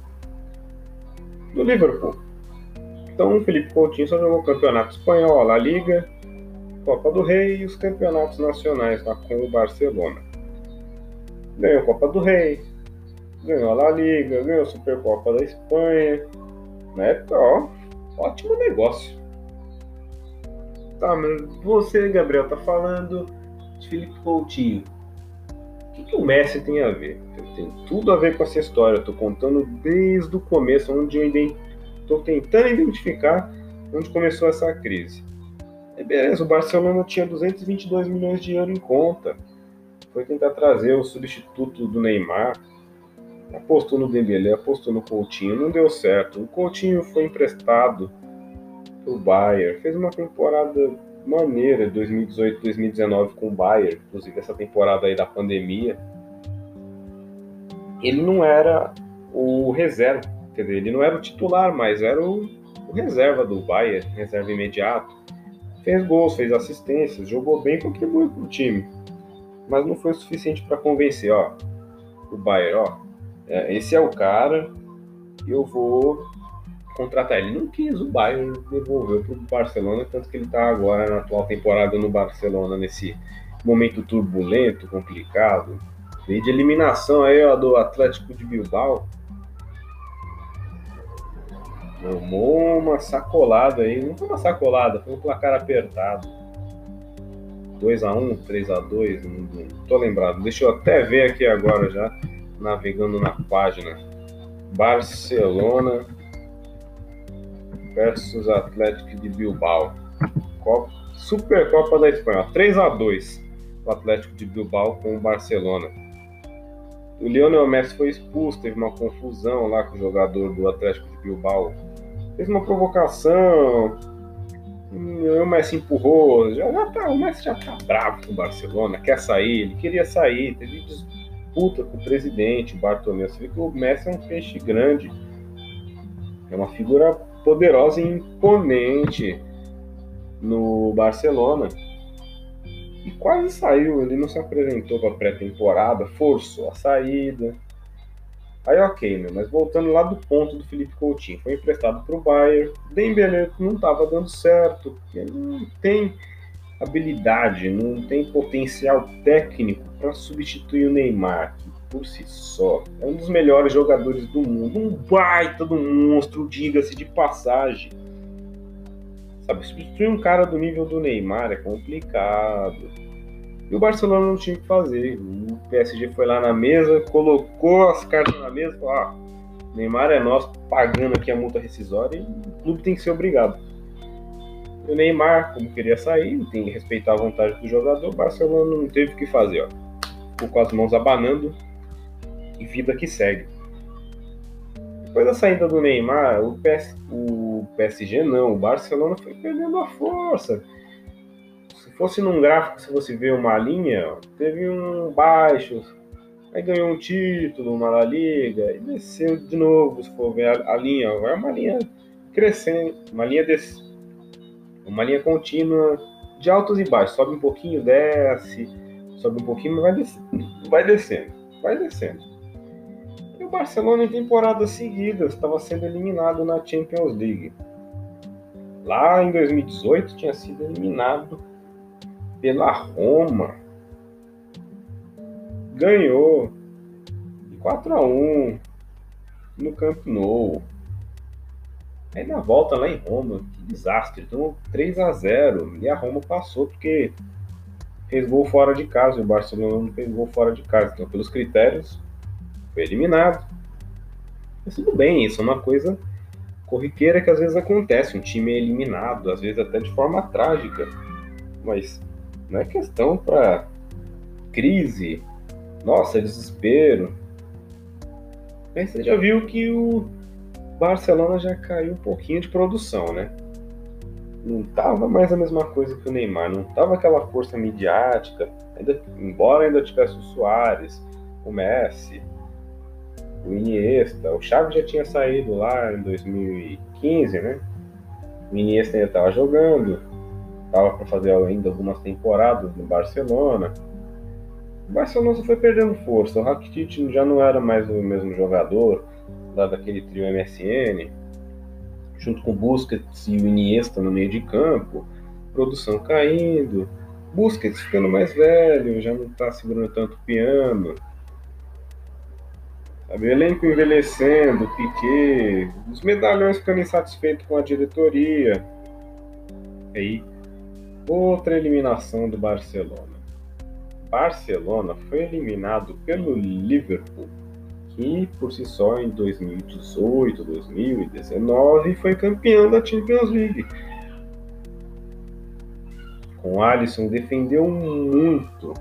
do 1.56 1.64
Liverpool. 1.64 2.16
Então 3.14 3.38
o 3.38 3.44
Felipe 3.44 3.74
Coutinho 3.74 4.08
só 4.08 4.18
jogou 4.18 4.40
o 4.40 4.44
Campeonato 4.44 4.98
Espanhol, 4.98 5.50
a 5.50 5.58
Liga, 5.58 6.08
Copa 6.86 7.12
do 7.12 7.22
Rei 7.22 7.58
e 7.58 7.66
os 7.66 7.76
campeonatos 7.76 8.40
nacionais 8.40 9.04
lá 9.06 9.16
com 9.16 9.44
o 9.44 9.50
Barcelona. 9.50 10.22
Ganhou 11.58 11.82
a 11.82 11.86
Copa 11.86 12.08
do 12.08 12.20
Rei, 12.20 12.62
ganhou 13.44 13.72
a 13.72 13.74
La 13.74 13.92
Liga, 13.92 14.44
ganhou 14.44 14.64
a 14.64 14.66
Supercopa 14.66 15.34
da 15.34 15.44
Espanha. 15.44 16.26
Na 16.96 17.06
época, 17.06 17.36
ó, 17.38 17.68
ótimo 18.18 18.56
negócio. 18.58 19.21
Tá, 21.02 21.16
mas 21.16 21.42
você, 21.64 22.10
Gabriel, 22.10 22.48
tá 22.48 22.56
falando 22.58 23.26
de 23.80 23.90
Felipe 23.90 24.20
Coutinho. 24.20 24.84
O 25.90 25.94
que, 25.94 26.04
que 26.04 26.16
o 26.16 26.24
Messi 26.24 26.62
tem 26.62 26.80
a 26.84 26.92
ver? 26.92 27.20
Tem 27.56 27.74
tudo 27.88 28.12
a 28.12 28.16
ver 28.16 28.38
com 28.38 28.44
essa 28.44 28.60
história. 28.60 29.00
Eu 29.00 29.04
tô 29.04 29.12
contando 29.12 29.66
desde 29.82 30.36
o 30.36 30.40
começo, 30.40 30.94
onde 30.94 31.18
eu 31.18 31.56
estou 32.02 32.22
tentando 32.22 32.68
identificar 32.68 33.52
onde 33.92 34.12
começou 34.12 34.48
essa 34.48 34.72
crise. 34.76 35.24
E 35.98 36.04
beleza, 36.04 36.44
o 36.44 36.48
Barcelona 36.48 37.04
tinha 37.04 37.26
222 37.26 38.08
milhões 38.08 38.40
de 38.40 38.54
euros 38.54 38.78
em 38.78 38.80
conta. 38.80 39.36
Foi 40.14 40.24
tentar 40.24 40.52
trazer 40.52 40.94
o 40.94 41.04
substituto 41.04 41.88
do 41.88 42.00
Neymar. 42.00 42.54
Apostou 43.56 43.98
no 43.98 44.08
Dembélé, 44.08 44.54
apostou 44.54 44.94
no 44.94 45.02
Coutinho, 45.02 45.56
não 45.56 45.72
deu 45.72 45.90
certo. 45.90 46.44
O 46.44 46.48
Coutinho 46.48 47.04
foi 47.06 47.26
emprestado 47.26 48.12
pro 49.04 49.18
Bayern, 49.18 49.80
fez 49.82 49.96
uma 49.96 50.10
temporada 50.10 50.92
maneira 51.26 51.90
2018-2019 51.92 53.36
com 53.36 53.48
o 53.48 53.52
Bayern, 53.52 54.00
inclusive 54.08 54.40
essa 54.40 54.54
temporada 54.54 55.08
aí 55.08 55.16
da 55.16 55.26
pandemia. 55.26 55.98
Ele 58.02 58.22
não 58.22 58.44
era 58.44 58.94
o 59.34 59.72
reserva, 59.72 60.22
quer 60.56 60.64
dizer, 60.64 60.78
ele 60.78 60.92
não 60.92 61.04
era 61.04 61.16
o 61.16 61.22
titular, 61.22 61.76
mas 61.76 62.02
era 62.02 62.24
o, 62.24 62.50
o 62.88 62.92
reserva 62.92 63.46
do 63.46 63.62
Bayern, 63.62 64.08
reserva 64.16 64.52
imediato. 64.52 65.16
Fez 65.84 66.06
gols, 66.06 66.36
fez 66.36 66.52
assistências, 66.52 67.28
jogou 67.28 67.62
bem, 67.62 67.80
contribuiu 67.80 68.30
para 68.30 68.44
o 68.44 68.48
time. 68.48 68.88
Mas 69.68 69.86
não 69.86 69.96
foi 69.96 70.12
o 70.12 70.16
suficiente 70.16 70.64
para 70.64 70.78
convencer, 70.78 71.32
ó, 71.32 71.54
o 72.32 72.38
Bayern, 72.38 72.76
ó, 72.76 72.98
é, 73.48 73.76
esse 73.76 73.96
é 73.96 74.00
o 74.00 74.10
cara, 74.10 74.72
eu 75.48 75.64
vou 75.64 76.24
contratar 76.96 77.38
ele. 77.38 77.58
Não 77.58 77.68
quis, 77.68 78.00
o 78.00 78.10
Bayern 78.10 78.54
devolveu 78.70 79.24
para 79.24 79.34
o 79.34 79.42
Barcelona, 79.50 80.06
tanto 80.12 80.30
que 80.30 80.38
ele 80.38 80.46
está 80.46 80.70
agora 80.70 81.10
na 81.10 81.18
atual 81.18 81.46
temporada 81.46 81.98
no 81.98 82.10
Barcelona, 82.10 82.78
nesse 82.78 83.16
momento 83.64 84.02
turbulento, 84.04 84.88
complicado. 84.88 85.80
Veio 86.28 86.42
de 86.44 86.50
eliminação 86.50 87.24
aí 87.24 87.44
ó, 87.44 87.56
do 87.56 87.76
Atlético 87.76 88.34
de 88.34 88.46
Bilbao. 88.46 89.08
Tomou 92.02 92.80
uma 92.80 93.00
sacolada 93.00 93.84
aí, 93.84 94.04
não 94.04 94.18
foi 94.18 94.28
uma 94.28 94.38
sacolada, 94.38 95.02
foi 95.02 95.14
um 95.14 95.20
placar 95.20 95.54
apertado. 95.54 96.28
2x1, 97.80 98.38
3x2, 98.48 99.24
não, 99.24 99.64
não 99.66 99.86
tô 99.88 99.98
lembrado. 99.98 100.42
Deixa 100.42 100.66
eu 100.66 100.72
até 100.72 101.02
ver 101.02 101.32
aqui 101.32 101.46
agora 101.46 101.90
já, 101.90 102.16
navegando 102.60 103.20
na 103.20 103.32
página. 103.32 103.98
Barcelona 104.76 106.06
versus 107.94 108.48
Atlético 108.50 109.16
de 109.22 109.30
Bilbao. 109.30 109.94
Copa, 110.60 110.92
Supercopa 111.16 112.00
da 112.00 112.10
Espanha, 112.10 112.48
3 112.54 112.78
a 112.78 112.90
2 112.90 113.52
o 113.86 113.92
Atlético 113.92 114.36
de 114.36 114.46
Bilbao 114.46 114.98
com 114.98 115.16
o 115.16 115.20
Barcelona. 115.20 115.90
O 117.20 117.28
Lionel 117.28 117.68
Messi 117.68 117.96
foi 117.96 118.10
expulso, 118.10 118.62
teve 118.62 118.76
uma 118.76 118.92
confusão 118.92 119.68
lá 119.68 119.84
com 119.84 119.96
o 119.96 120.00
jogador 120.00 120.54
do 120.56 120.68
Atlético 120.68 121.08
de 121.10 121.18
Bilbao. 121.24 121.74
Fez 122.36 122.50
uma 122.50 122.64
provocação, 122.64 123.98
o 124.92 125.46
Messi 125.46 125.78
empurrou, 125.78 126.54
já, 126.54 126.72
já 126.72 126.86
tá, 126.88 127.10
o 127.10 127.18
Messi 127.18 127.44
já 127.44 127.56
tá 127.56 127.78
bravo 127.86 128.26
com 128.26 128.34
o 128.34 128.36
Barcelona, 128.36 129.00
quer 129.00 129.20
sair, 129.20 129.62
ele 129.62 129.76
queria 129.76 130.04
sair, 130.04 130.56
teve 130.56 130.82
disputa 130.82 131.84
com 131.84 131.98
o 131.98 132.04
presidente, 132.04 132.76
o. 132.76 133.30
Você 133.30 133.40
vê 133.40 133.48
que 133.50 133.60
o 133.60 133.70
Messi 133.72 134.10
é 134.10 134.12
um 134.12 134.18
peixe 134.18 134.58
grande, 134.60 135.12
é 136.50 136.56
uma 136.56 136.70
figura 136.70 137.18
poderosa 137.44 138.02
e 138.02 138.08
imponente 138.08 139.40
no 140.42 140.94
Barcelona. 140.94 141.70
E 143.06 143.12
quase 143.12 143.50
saiu, 143.56 144.02
ele 144.02 144.16
não 144.16 144.28
se 144.28 144.38
apresentou 144.38 145.00
para 145.00 145.12
pré-temporada, 145.12 146.06
forçou 146.06 146.70
a 146.70 146.76
saída. 146.76 147.56
Aí 148.66 148.78
ok, 148.80 149.18
né? 149.18 149.30
mas 149.34 149.50
voltando 149.50 149.92
lá 149.92 150.04
do 150.04 150.16
ponto 150.28 150.56
do 150.56 150.64
Felipe 150.66 150.96
Coutinho, 150.96 151.40
foi 151.40 151.56
emprestado 151.56 152.06
para 152.06 152.16
o 152.16 152.22
Bayern, 152.22 152.72
Dembélé 152.92 153.50
não 153.60 153.72
estava 153.72 154.06
dando 154.06 154.30
certo, 154.30 154.96
ele 155.16 155.32
não 155.32 155.66
tem 155.82 156.14
habilidade, 156.80 157.70
não 157.70 158.04
tem 158.04 158.32
potencial 158.32 159.10
técnico 159.24 159.84
para 160.00 160.14
substituir 160.14 160.88
o 160.88 160.94
Neymar, 160.94 161.56
por 161.92 162.06
si 162.06 162.24
só. 162.26 162.84
É 163.00 163.06
um 163.06 163.14
dos 163.14 163.30
melhores 163.30 163.74
jogadores 163.74 164.26
do 164.28 164.42
mundo. 164.42 164.80
Um 164.80 164.90
baita 164.90 165.66
do 165.66 165.76
monstro, 165.76 166.48
diga-se 166.48 166.96
de 166.96 167.06
passagem. 167.06 167.92
Sabe, 169.42 169.68
substituir 169.68 170.08
um 170.08 170.20
cara 170.20 170.46
do 170.46 170.58
nível 170.58 170.86
do 170.86 171.00
Neymar 171.00 171.52
é 171.52 171.58
complicado. 171.58 172.90
E 173.70 173.76
o 173.76 173.80
Barcelona 173.80 174.26
não 174.26 174.36
tinha 174.36 174.56
o 174.56 174.60
que 174.60 174.68
fazer. 174.68 175.20
O 175.20 175.58
PSG 175.70 176.10
foi 176.14 176.26
lá 176.26 176.40
na 176.40 176.54
mesa, 176.54 177.02
colocou 177.12 177.90
as 177.90 178.04
cartas 178.06 178.40
na 178.40 178.50
mesa 178.50 178.78
falou: 178.78 178.94
ah, 178.94 179.16
Neymar 179.76 180.12
é 180.12 180.20
nosso, 180.20 180.52
pagando 180.70 181.18
aqui 181.18 181.32
a 181.32 181.36
multa 181.36 181.60
rescisória 181.60 182.18
e 182.18 182.22
o 182.22 182.64
clube 182.64 182.82
tem 182.82 182.96
que 182.96 183.02
ser 183.02 183.12
obrigado. 183.12 183.58
E 184.88 184.92
o 184.92 184.96
Neymar, 184.96 185.54
como 185.54 185.70
queria 185.72 185.98
sair, 185.98 186.44
tem 186.52 186.66
que 186.66 186.72
respeitar 186.72 187.14
a 187.14 187.18
vontade 187.18 187.60
do 187.62 187.68
jogador, 187.68 188.10
o 188.10 188.16
Barcelona 188.16 188.76
não 188.76 188.88
teve 188.88 189.14
o 189.14 189.16
que 189.16 189.26
fazer, 189.26 189.62
ó. 189.62 189.68
Ficou 190.32 190.50
com 190.50 190.60
as 190.60 190.72
mãos 190.74 190.94
abanando, 190.94 191.54
e 192.62 192.66
vida 192.66 192.96
que 192.96 193.08
segue. 193.08 193.46
Depois 195.06 195.26
da 195.26 195.34
saída 195.34 195.68
do 195.68 195.82
Neymar, 195.82 196.42
o, 196.42 196.58
PS, 196.60 196.96
o 197.12 197.68
PSG 197.76 198.24
não, 198.24 198.54
o 198.54 198.58
Barcelona 198.58 199.18
foi 199.18 199.34
perdendo 199.34 199.78
a 199.80 199.88
força. 199.88 200.64
Se 201.76 201.92
fosse 201.92 202.22
num 202.22 202.40
gráfico, 202.40 202.82
se 202.82 202.94
você 202.94 203.18
ver 203.18 203.34
uma 203.34 203.58
linha, 203.58 204.16
teve 204.38 204.70
um 204.70 205.12
baixo, 205.12 205.82
aí 206.54 206.62
ganhou 206.62 206.92
um 206.92 206.98
título, 206.98 207.74
uma 207.74 207.90
La 207.90 208.06
Liga, 208.06 208.72
e 208.72 208.80
desceu 208.80 209.36
de 209.36 209.56
novo, 209.58 210.02
se 210.02 210.16
for 210.16 210.34
ver 210.34 210.48
a, 210.48 210.74
a 210.74 210.78
linha, 210.78 211.08
é 211.08 211.34
uma 211.34 211.52
linha 211.52 211.80
crescendo, 212.32 212.96
uma 213.12 213.26
linha 213.26 213.46
uma 214.86 215.04
linha 215.04 215.22
contínua 215.22 216.00
de 216.40 216.50
altos 216.50 216.80
e 216.80 216.86
baixos, 216.86 217.16
sobe 217.16 217.36
um 217.36 217.40
pouquinho, 217.40 217.84
desce, 217.84 218.68
sobe 219.18 219.42
um 219.42 219.46
pouquinho, 219.46 219.76
mas 219.76 219.84
vai 219.84 219.94
descendo, 219.94 220.70
vai 220.70 220.86
descendo, 220.86 221.32
vai 221.62 221.78
descendo. 221.78 222.31
Barcelona 223.52 224.06
em 224.06 224.10
temporadas 224.10 224.72
seguidas 224.72 225.34
estava 225.34 225.60
sendo 225.60 225.86
eliminado 225.86 226.46
na 226.46 226.66
Champions 226.66 227.16
League. 227.16 227.52
Lá 228.86 229.22
em 229.22 229.32
2018 229.32 230.16
tinha 230.16 230.34
sido 230.34 230.64
eliminado 230.64 231.40
pela 232.40 232.72
Roma. 232.72 233.56
Ganhou 235.76 236.52
de 237.50 237.58
4 237.58 237.94
a 237.94 238.02
1 238.02 238.60
no 239.58 239.74
Camp 239.74 240.06
Nou. 240.06 240.62
Aí 242.16 242.26
na 242.26 242.40
volta 242.40 242.76
lá 242.76 242.90
em 242.90 242.98
Roma, 242.98 243.42
que 243.54 243.62
desastre, 243.64 244.24
então 244.24 244.56
3 244.72 245.00
a 245.00 245.12
0 245.12 245.78
e 245.78 245.88
a 245.88 245.96
Roma 245.96 246.20
passou 246.20 246.68
porque 246.68 247.12
fez 248.08 248.30
gol 248.30 248.46
fora 248.46 248.74
de 248.74 248.86
casa, 248.86 249.20
e 249.20 249.22
o 249.22 249.26
Barcelona 249.26 249.84
não 249.84 249.94
fez 249.94 250.12
gol 250.12 250.28
fora 250.28 250.52
de 250.52 250.62
casa. 250.64 250.94
Então, 250.94 251.08
pelos 251.08 251.30
critérios, 251.30 251.98
foi 252.74 252.84
eliminado. 252.84 253.46
Mas 254.66 254.76
tudo 254.76 254.96
bem, 254.96 255.26
isso 255.26 255.42
é 255.42 255.44
uma 255.44 255.60
coisa 255.60 255.98
corriqueira 256.66 257.22
que 257.22 257.30
às 257.30 257.40
vezes 257.40 257.56
acontece. 257.56 258.18
Um 258.18 258.22
time 258.22 258.54
é 258.54 258.58
eliminado, 258.58 259.32
às 259.32 259.42
vezes 259.42 259.60
até 259.60 259.80
de 259.80 259.92
forma 259.92 260.22
trágica. 260.24 260.88
Mas 261.64 262.02
não 262.50 262.60
é 262.60 262.66
questão 262.66 263.18
para 263.18 263.68
crise 264.52 265.24
Nossa, 265.86 266.22
desespero. 266.22 267.14
Aí 268.76 268.88
você 268.88 269.04
já 269.04 269.16
viu 269.16 269.46
que 269.46 269.70
o 269.70 270.08
Barcelona 270.80 271.40
já 271.40 271.56
caiu 271.56 271.94
um 271.94 271.98
pouquinho 271.98 272.40
de 272.40 272.50
produção, 272.50 273.12
né? 273.14 273.32
Não 274.44 274.64
tava 274.64 275.08
mais 275.08 275.32
a 275.32 275.38
mesma 275.38 275.66
coisa 275.66 275.96
que 275.98 276.10
o 276.10 276.12
Neymar, 276.12 276.50
não 276.50 276.64
tava 276.64 276.96
aquela 276.96 277.28
força 277.28 277.58
midiática, 277.58 278.50
ainda, 278.76 279.02
embora 279.18 279.66
ainda 279.66 279.84
tivesse 279.84 280.18
o 280.18 280.22
Soares, 280.22 281.02
o 281.46 281.52
Messi, 281.52 282.22
o 283.46 283.54
Iniesta, 283.54 284.32
o 284.32 284.42
Xavi 284.42 284.76
já 284.76 284.86
tinha 284.86 285.06
saído 285.06 285.56
lá 285.56 285.94
em 285.94 286.02
2015, 286.02 287.42
né? 287.42 287.60
O 288.52 288.58
Iniesta 288.58 288.98
ainda 288.98 289.08
estava 289.08 289.32
jogando, 289.32 290.00
estava 290.66 290.98
para 290.98 291.06
fazer 291.06 291.32
ainda 291.32 291.70
algumas 291.70 292.00
temporadas 292.00 292.76
no 292.76 292.84
Barcelona. 292.84 293.74
O 294.90 294.94
Barcelona 294.94 295.36
só 295.36 295.44
foi 295.44 295.56
perdendo 295.56 295.96
força. 296.06 296.40
O 296.40 296.44
Rakitic 296.44 297.12
já 297.12 297.26
não 297.26 297.42
era 297.42 297.60
mais 297.60 297.90
o 297.90 297.94
mesmo 297.94 298.34
jogador 298.36 299.04
lá 299.56 299.68
daquele 299.68 300.02
trio 300.02 300.26
MSN, 300.26 301.10
junto 302.18 302.42
com 302.42 302.52
o 302.52 302.56
Busquets 302.56 303.28
e 303.28 303.38
o 303.38 303.48
Iniesta 303.48 304.02
no 304.02 304.12
meio 304.12 304.30
de 304.30 304.42
campo, 304.42 305.06
produção 305.54 306.00
caindo, 306.00 306.88
Busquets 307.34 307.80
ficando 307.80 308.10
mais 308.10 308.34
velho, 308.34 309.02
já 309.02 309.14
não 309.14 309.26
está 309.26 309.52
segurando 309.52 309.94
tanto 309.94 310.18
piano. 310.26 310.96
O 313.20 313.26
elenco 313.26 313.66
envelhecendo, 313.66 314.70
Piquet, 314.76 315.70
os 315.92 316.02
medalhões 316.02 316.58
ficando 316.58 316.80
insatisfeitos 316.80 317.46
com 317.46 317.58
a 317.58 317.62
diretoria. 317.62 318.64
Aí, 319.94 320.24
outra 321.08 321.58
eliminação 321.58 322.30
do 322.30 322.38
Barcelona. 322.38 323.12
Barcelona 324.10 324.96
foi 325.10 325.24
eliminado 325.24 325.96
pelo 326.06 326.34
Liverpool, 326.34 327.28
que 327.90 328.28
por 328.40 328.52
si 328.52 328.66
só 328.66 329.00
em 329.00 329.10
2018, 329.10 330.44
2019 330.44 331.96
foi 331.96 332.16
campeão 332.16 332.72
da 332.72 332.84
Champions 332.84 333.30
League. 333.30 333.66
Com 336.42 336.64
Alisson 336.64 337.08
defendeu 337.08 337.68
muito 337.68 338.74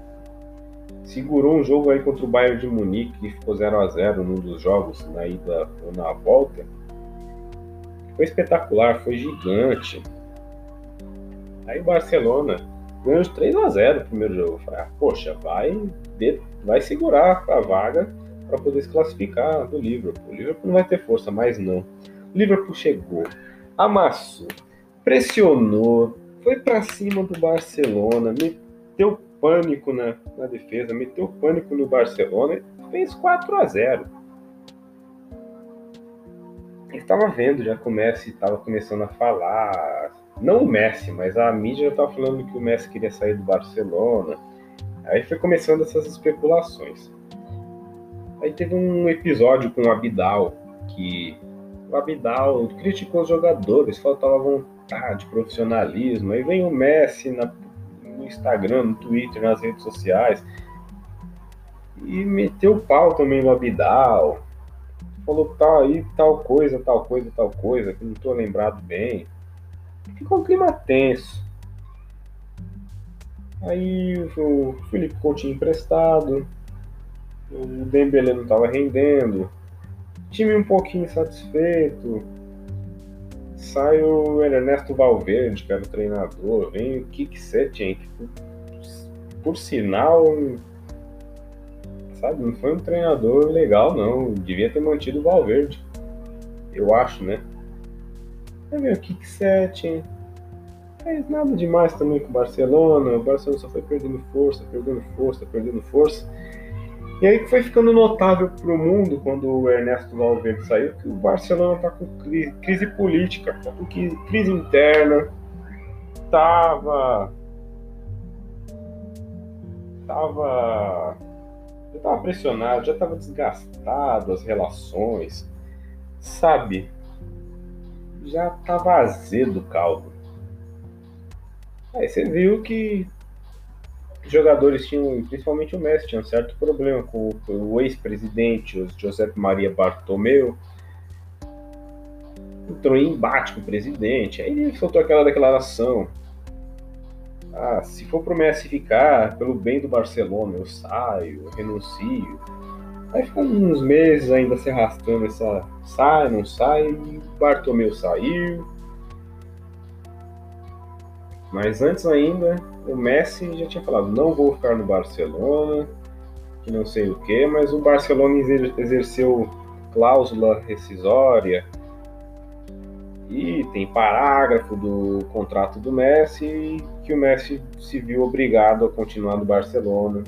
segurou 1.11 1.57
um 1.57 1.65
jogo 1.65 1.91
aí 1.91 1.99
contra 2.01 2.25
o 2.25 2.29
Bayern 2.29 2.61
de 2.61 2.67
Munique, 2.69 3.19
que 3.19 3.31
ficou 3.31 3.57
0 3.57 3.81
a 3.81 3.89
0 3.89 4.23
num 4.23 4.37
dos 4.37 4.63
jogos, 4.63 5.05
na 5.13 5.27
ida 5.27 5.69
ou 5.85 5.93
na 5.93 6.13
volta. 6.13 6.65
Foi 8.15 8.25
espetacular, 8.25 9.01
foi 9.01 9.17
gigante. 9.17 10.01
Aí 11.67 11.81
o 11.81 11.85
Barcelona 11.85 12.57
ganhou 13.05 13.23
de 13.23 13.31
3 13.31 13.57
a 13.57 13.69
0 13.69 14.01
o 14.01 14.05
primeiro 14.05 14.35
jogo. 14.35 14.53
Eu 14.53 14.59
falei, 14.61 14.81
ah, 14.81 14.89
poxa, 15.01 15.37
vai, 15.43 15.77
vai 16.65 16.81
segurar 16.81 17.45
a 17.49 17.61
vaga 17.61 18.09
para 18.49 18.59
poder 18.59 18.83
se 18.83 18.89
classificar 18.89 19.67
do 19.67 19.79
Liverpool. 19.79 20.33
O 20.33 20.35
Liverpool 20.35 20.67
não 20.67 20.75
vai 20.75 20.85
ter 20.85 21.05
força, 21.05 21.31
mas 21.33 21.59
não. 21.59 21.79
O 22.33 22.39
Liverpool 22.39 22.75
chegou, 22.75 23.25
amassou, 23.77 24.47
pressionou, 25.05 26.17
foi 26.43 26.57
para 26.61 26.83
cima 26.83 27.25
do 27.25 27.39
Barcelona, 27.39 28.33
meteu 28.33 29.19
pânico 29.41 29.93
na, 29.93 30.17
na 30.37 30.47
defesa, 30.47 30.95
meteu 30.95 31.29
pânico 31.41 31.75
no 31.75 31.87
Barcelona 31.87 32.55
e 32.55 32.91
fez 32.91 33.15
4 33.15 33.57
a 33.57 33.65
0 33.67 34.07
Ele 36.91 36.99
estava 36.99 37.29
vendo, 37.29 37.65
já 37.65 37.77
começa 37.77 38.29
e 38.29 38.33
estava 38.33 38.59
começando 38.59 39.03
a 39.03 39.09
falar, 39.09 40.11
não 40.41 40.65
o 40.65 40.67
Messi, 40.67 41.11
mas 41.11 41.37
a 41.37 41.53
mídia 41.53 41.87
já 41.87 41.91
estava 41.91 42.13
falando 42.13 42.45
que 42.45 42.57
o 42.57 42.61
Messi 42.61 42.89
queria 42.89 43.11
sair 43.11 43.35
do 43.35 43.43
Barcelona. 43.43 44.37
Aí 45.05 45.23
foi 45.23 45.39
começando 45.39 45.83
essas 45.83 46.07
especulações. 46.07 47.11
Aí 48.43 48.53
teve 48.53 48.75
um 48.75 49.09
episódio 49.09 49.71
com 49.71 49.83
o 49.83 49.91
Abidal, 49.91 50.55
que 50.89 51.37
o 51.91 51.97
Abidal 51.97 52.69
criticou 52.79 53.23
os 53.23 53.29
jogadores, 53.29 53.99
faltava 53.99 54.39
vontade, 54.39 55.27
profissionalismo. 55.27 56.33
Aí 56.33 56.43
vem 56.43 56.65
o 56.65 56.71
Messi 56.71 57.31
na 57.31 57.53
Instagram, 58.27 58.85
no 58.85 58.95
Twitter, 58.95 59.43
nas 59.43 59.61
redes 59.61 59.83
sociais. 59.83 60.45
E 62.03 62.25
meteu 62.25 62.81
pau 62.81 63.15
também 63.15 63.43
no 63.43 63.51
Abidal. 63.51 64.43
Falou 65.25 65.55
tá 65.59 65.81
aí 65.81 66.05
tal 66.17 66.39
coisa, 66.39 66.79
tal 66.79 67.05
coisa, 67.05 67.31
tal 67.37 67.51
coisa, 67.51 67.93
que 67.93 68.05
não 68.05 68.15
tô 68.15 68.33
lembrado 68.33 68.83
bem. 68.83 69.27
Ficou 70.17 70.41
um 70.41 70.45
clima 70.45 70.73
tenso. 70.73 71.45
Aí 73.63 74.17
o 74.37 74.75
Felipe 74.91 75.15
Coutinho 75.21 75.55
emprestado. 75.55 76.47
O 77.51 77.67
Dembele 77.67 78.33
não 78.33 78.43
estava 78.43 78.67
rendendo. 78.67 79.51
Time 80.31 80.57
um 80.57 80.65
pouquinho 80.65 81.05
insatisfeito 81.05 82.40
sai 83.73 84.03
o 84.03 84.43
Ernesto 84.43 84.95
Valverde, 84.95 85.65
que 85.65 85.73
era 85.73 85.83
o 85.83 85.89
treinador, 85.89 86.71
vem 86.71 86.99
o 86.99 87.05
Kik 87.07 87.39
que 87.71 88.09
por, 88.19 88.29
por 89.43 89.57
sinal, 89.57 90.25
sabe, 92.15 92.43
não 92.43 92.53
foi 92.55 92.75
um 92.75 92.79
treinador 92.79 93.47
legal, 93.51 93.95
não. 93.95 94.33
Devia 94.35 94.71
ter 94.71 94.81
mantido 94.81 95.21
o 95.21 95.23
Valverde. 95.23 95.83
Eu 96.73 96.95
acho, 96.95 97.25
né? 97.25 97.41
Aí 98.71 98.81
vem 98.81 98.93
o 98.93 99.01
Kik 99.01 99.27
Setien. 99.27 100.05
Fez 101.03 101.29
nada 101.31 101.57
demais 101.57 101.95
também 101.95 102.21
com 102.21 102.29
o 102.29 102.33
Barcelona. 102.33 103.17
O 103.17 103.23
Barcelona 103.23 103.61
só 103.61 103.69
foi 103.69 103.83
perdendo 103.83 104.21
força, 104.33 104.65
perdendo 104.71 105.03
força, 105.17 105.47
perdendo 105.47 105.83
força. 105.83 106.31
E 107.21 107.27
aí 107.27 107.39
que 107.41 107.49
foi 107.49 107.63
ficando 107.63 107.93
notável 107.93 108.49
para 108.49 108.73
o 108.73 108.79
mundo 108.79 109.21
quando 109.21 109.47
o 109.47 109.69
Ernesto 109.69 110.17
Valverde 110.17 110.67
saiu 110.67 110.95
que 110.95 111.07
o 111.07 111.13
Barcelona 111.13 111.77
está 111.77 111.91
com 111.91 112.07
crise, 112.19 112.53
crise 112.63 112.87
política, 112.87 113.51
está 113.51 113.71
com 113.73 113.85
crise 113.85 114.51
interna, 114.51 115.29
estava 116.15 117.31
tava 120.07 121.17
já 121.93 121.97
estava 121.97 122.23
pressionado, 122.23 122.87
já 122.87 122.93
estava 122.93 123.17
desgastado 123.17 124.33
as 124.33 124.43
relações, 124.43 125.49
sabe? 126.21 126.91
Já 128.25 128.49
estava 128.49 128.95
azedo 128.95 129.61
o 129.61 129.65
caldo. 129.65 130.11
Aí 131.93 132.09
você 132.09 132.25
viu 132.25 132.63
que 132.63 133.07
jogadores 134.31 134.87
tinham, 134.87 135.23
principalmente 135.25 135.75
o 135.75 135.81
Messi, 135.81 136.07
tinha 136.07 136.21
um 136.21 136.25
certo 136.25 136.55
problema 136.57 137.03
com 137.03 137.31
o 137.49 137.81
ex-presidente, 137.81 138.81
o 138.81 138.89
José 138.97 139.31
Maria 139.35 139.71
Bartomeu. 139.71 140.57
Entrou 142.69 142.97
em 142.97 143.13
embate 143.13 143.53
com 143.53 143.61
o 143.61 143.65
presidente, 143.65 144.43
aí 144.43 144.51
ele 144.51 144.77
soltou 144.77 145.01
aquela 145.01 145.25
declaração. 145.25 146.07
Ah, 147.53 147.83
se 147.83 148.05
for 148.05 148.23
pro 148.23 148.37
Messi 148.37 148.69
ficar, 148.69 149.37
pelo 149.37 149.55
bem 149.55 149.81
do 149.81 149.89
Barcelona, 149.89 150.59
eu 150.59 150.67
saio, 150.67 151.43
eu 151.45 151.51
renuncio. 151.51 152.41
Aí 153.13 153.25
ficou 153.25 153.43
uns 153.43 153.83
meses 153.83 154.31
ainda 154.31 154.57
se 154.57 154.71
arrastando 154.71 155.27
essa 155.27 155.67
sai, 155.85 156.31
não 156.31 156.45
sai, 156.45 156.89
e 156.91 157.21
Bartomeu 157.41 157.93
saiu. 157.93 158.65
Mas 161.53 161.83
antes 161.83 162.07
ainda, 162.07 162.57
o 162.87 162.97
Messi 162.97 163.57
já 163.57 163.67
tinha 163.67 163.85
falado, 163.85 164.09
não 164.09 164.35
vou 164.35 164.55
ficar 164.57 164.77
no 164.77 164.85
Barcelona, 164.85 165.89
que 166.63 166.71
não 166.71 166.85
sei 166.85 167.09
o 167.09 167.17
que, 167.21 167.47
mas 167.47 167.73
o 167.73 167.79
Barcelona 167.79 168.39
exerceu 168.79 169.49
cláusula 169.93 170.61
rescisória 170.67 171.65
e 173.29 173.65
tem 173.73 173.87
parágrafo 173.87 174.75
do 174.77 175.25
contrato 175.33 175.79
do 175.79 175.93
Messi 175.93 176.79
que 177.05 177.13
o 177.13 177.17
Messi 177.17 177.63
se 177.79 178.01
viu 178.01 178.23
obrigado 178.23 178.85
a 178.85 178.91
continuar 178.91 179.37
no 179.37 179.45
Barcelona. 179.45 180.25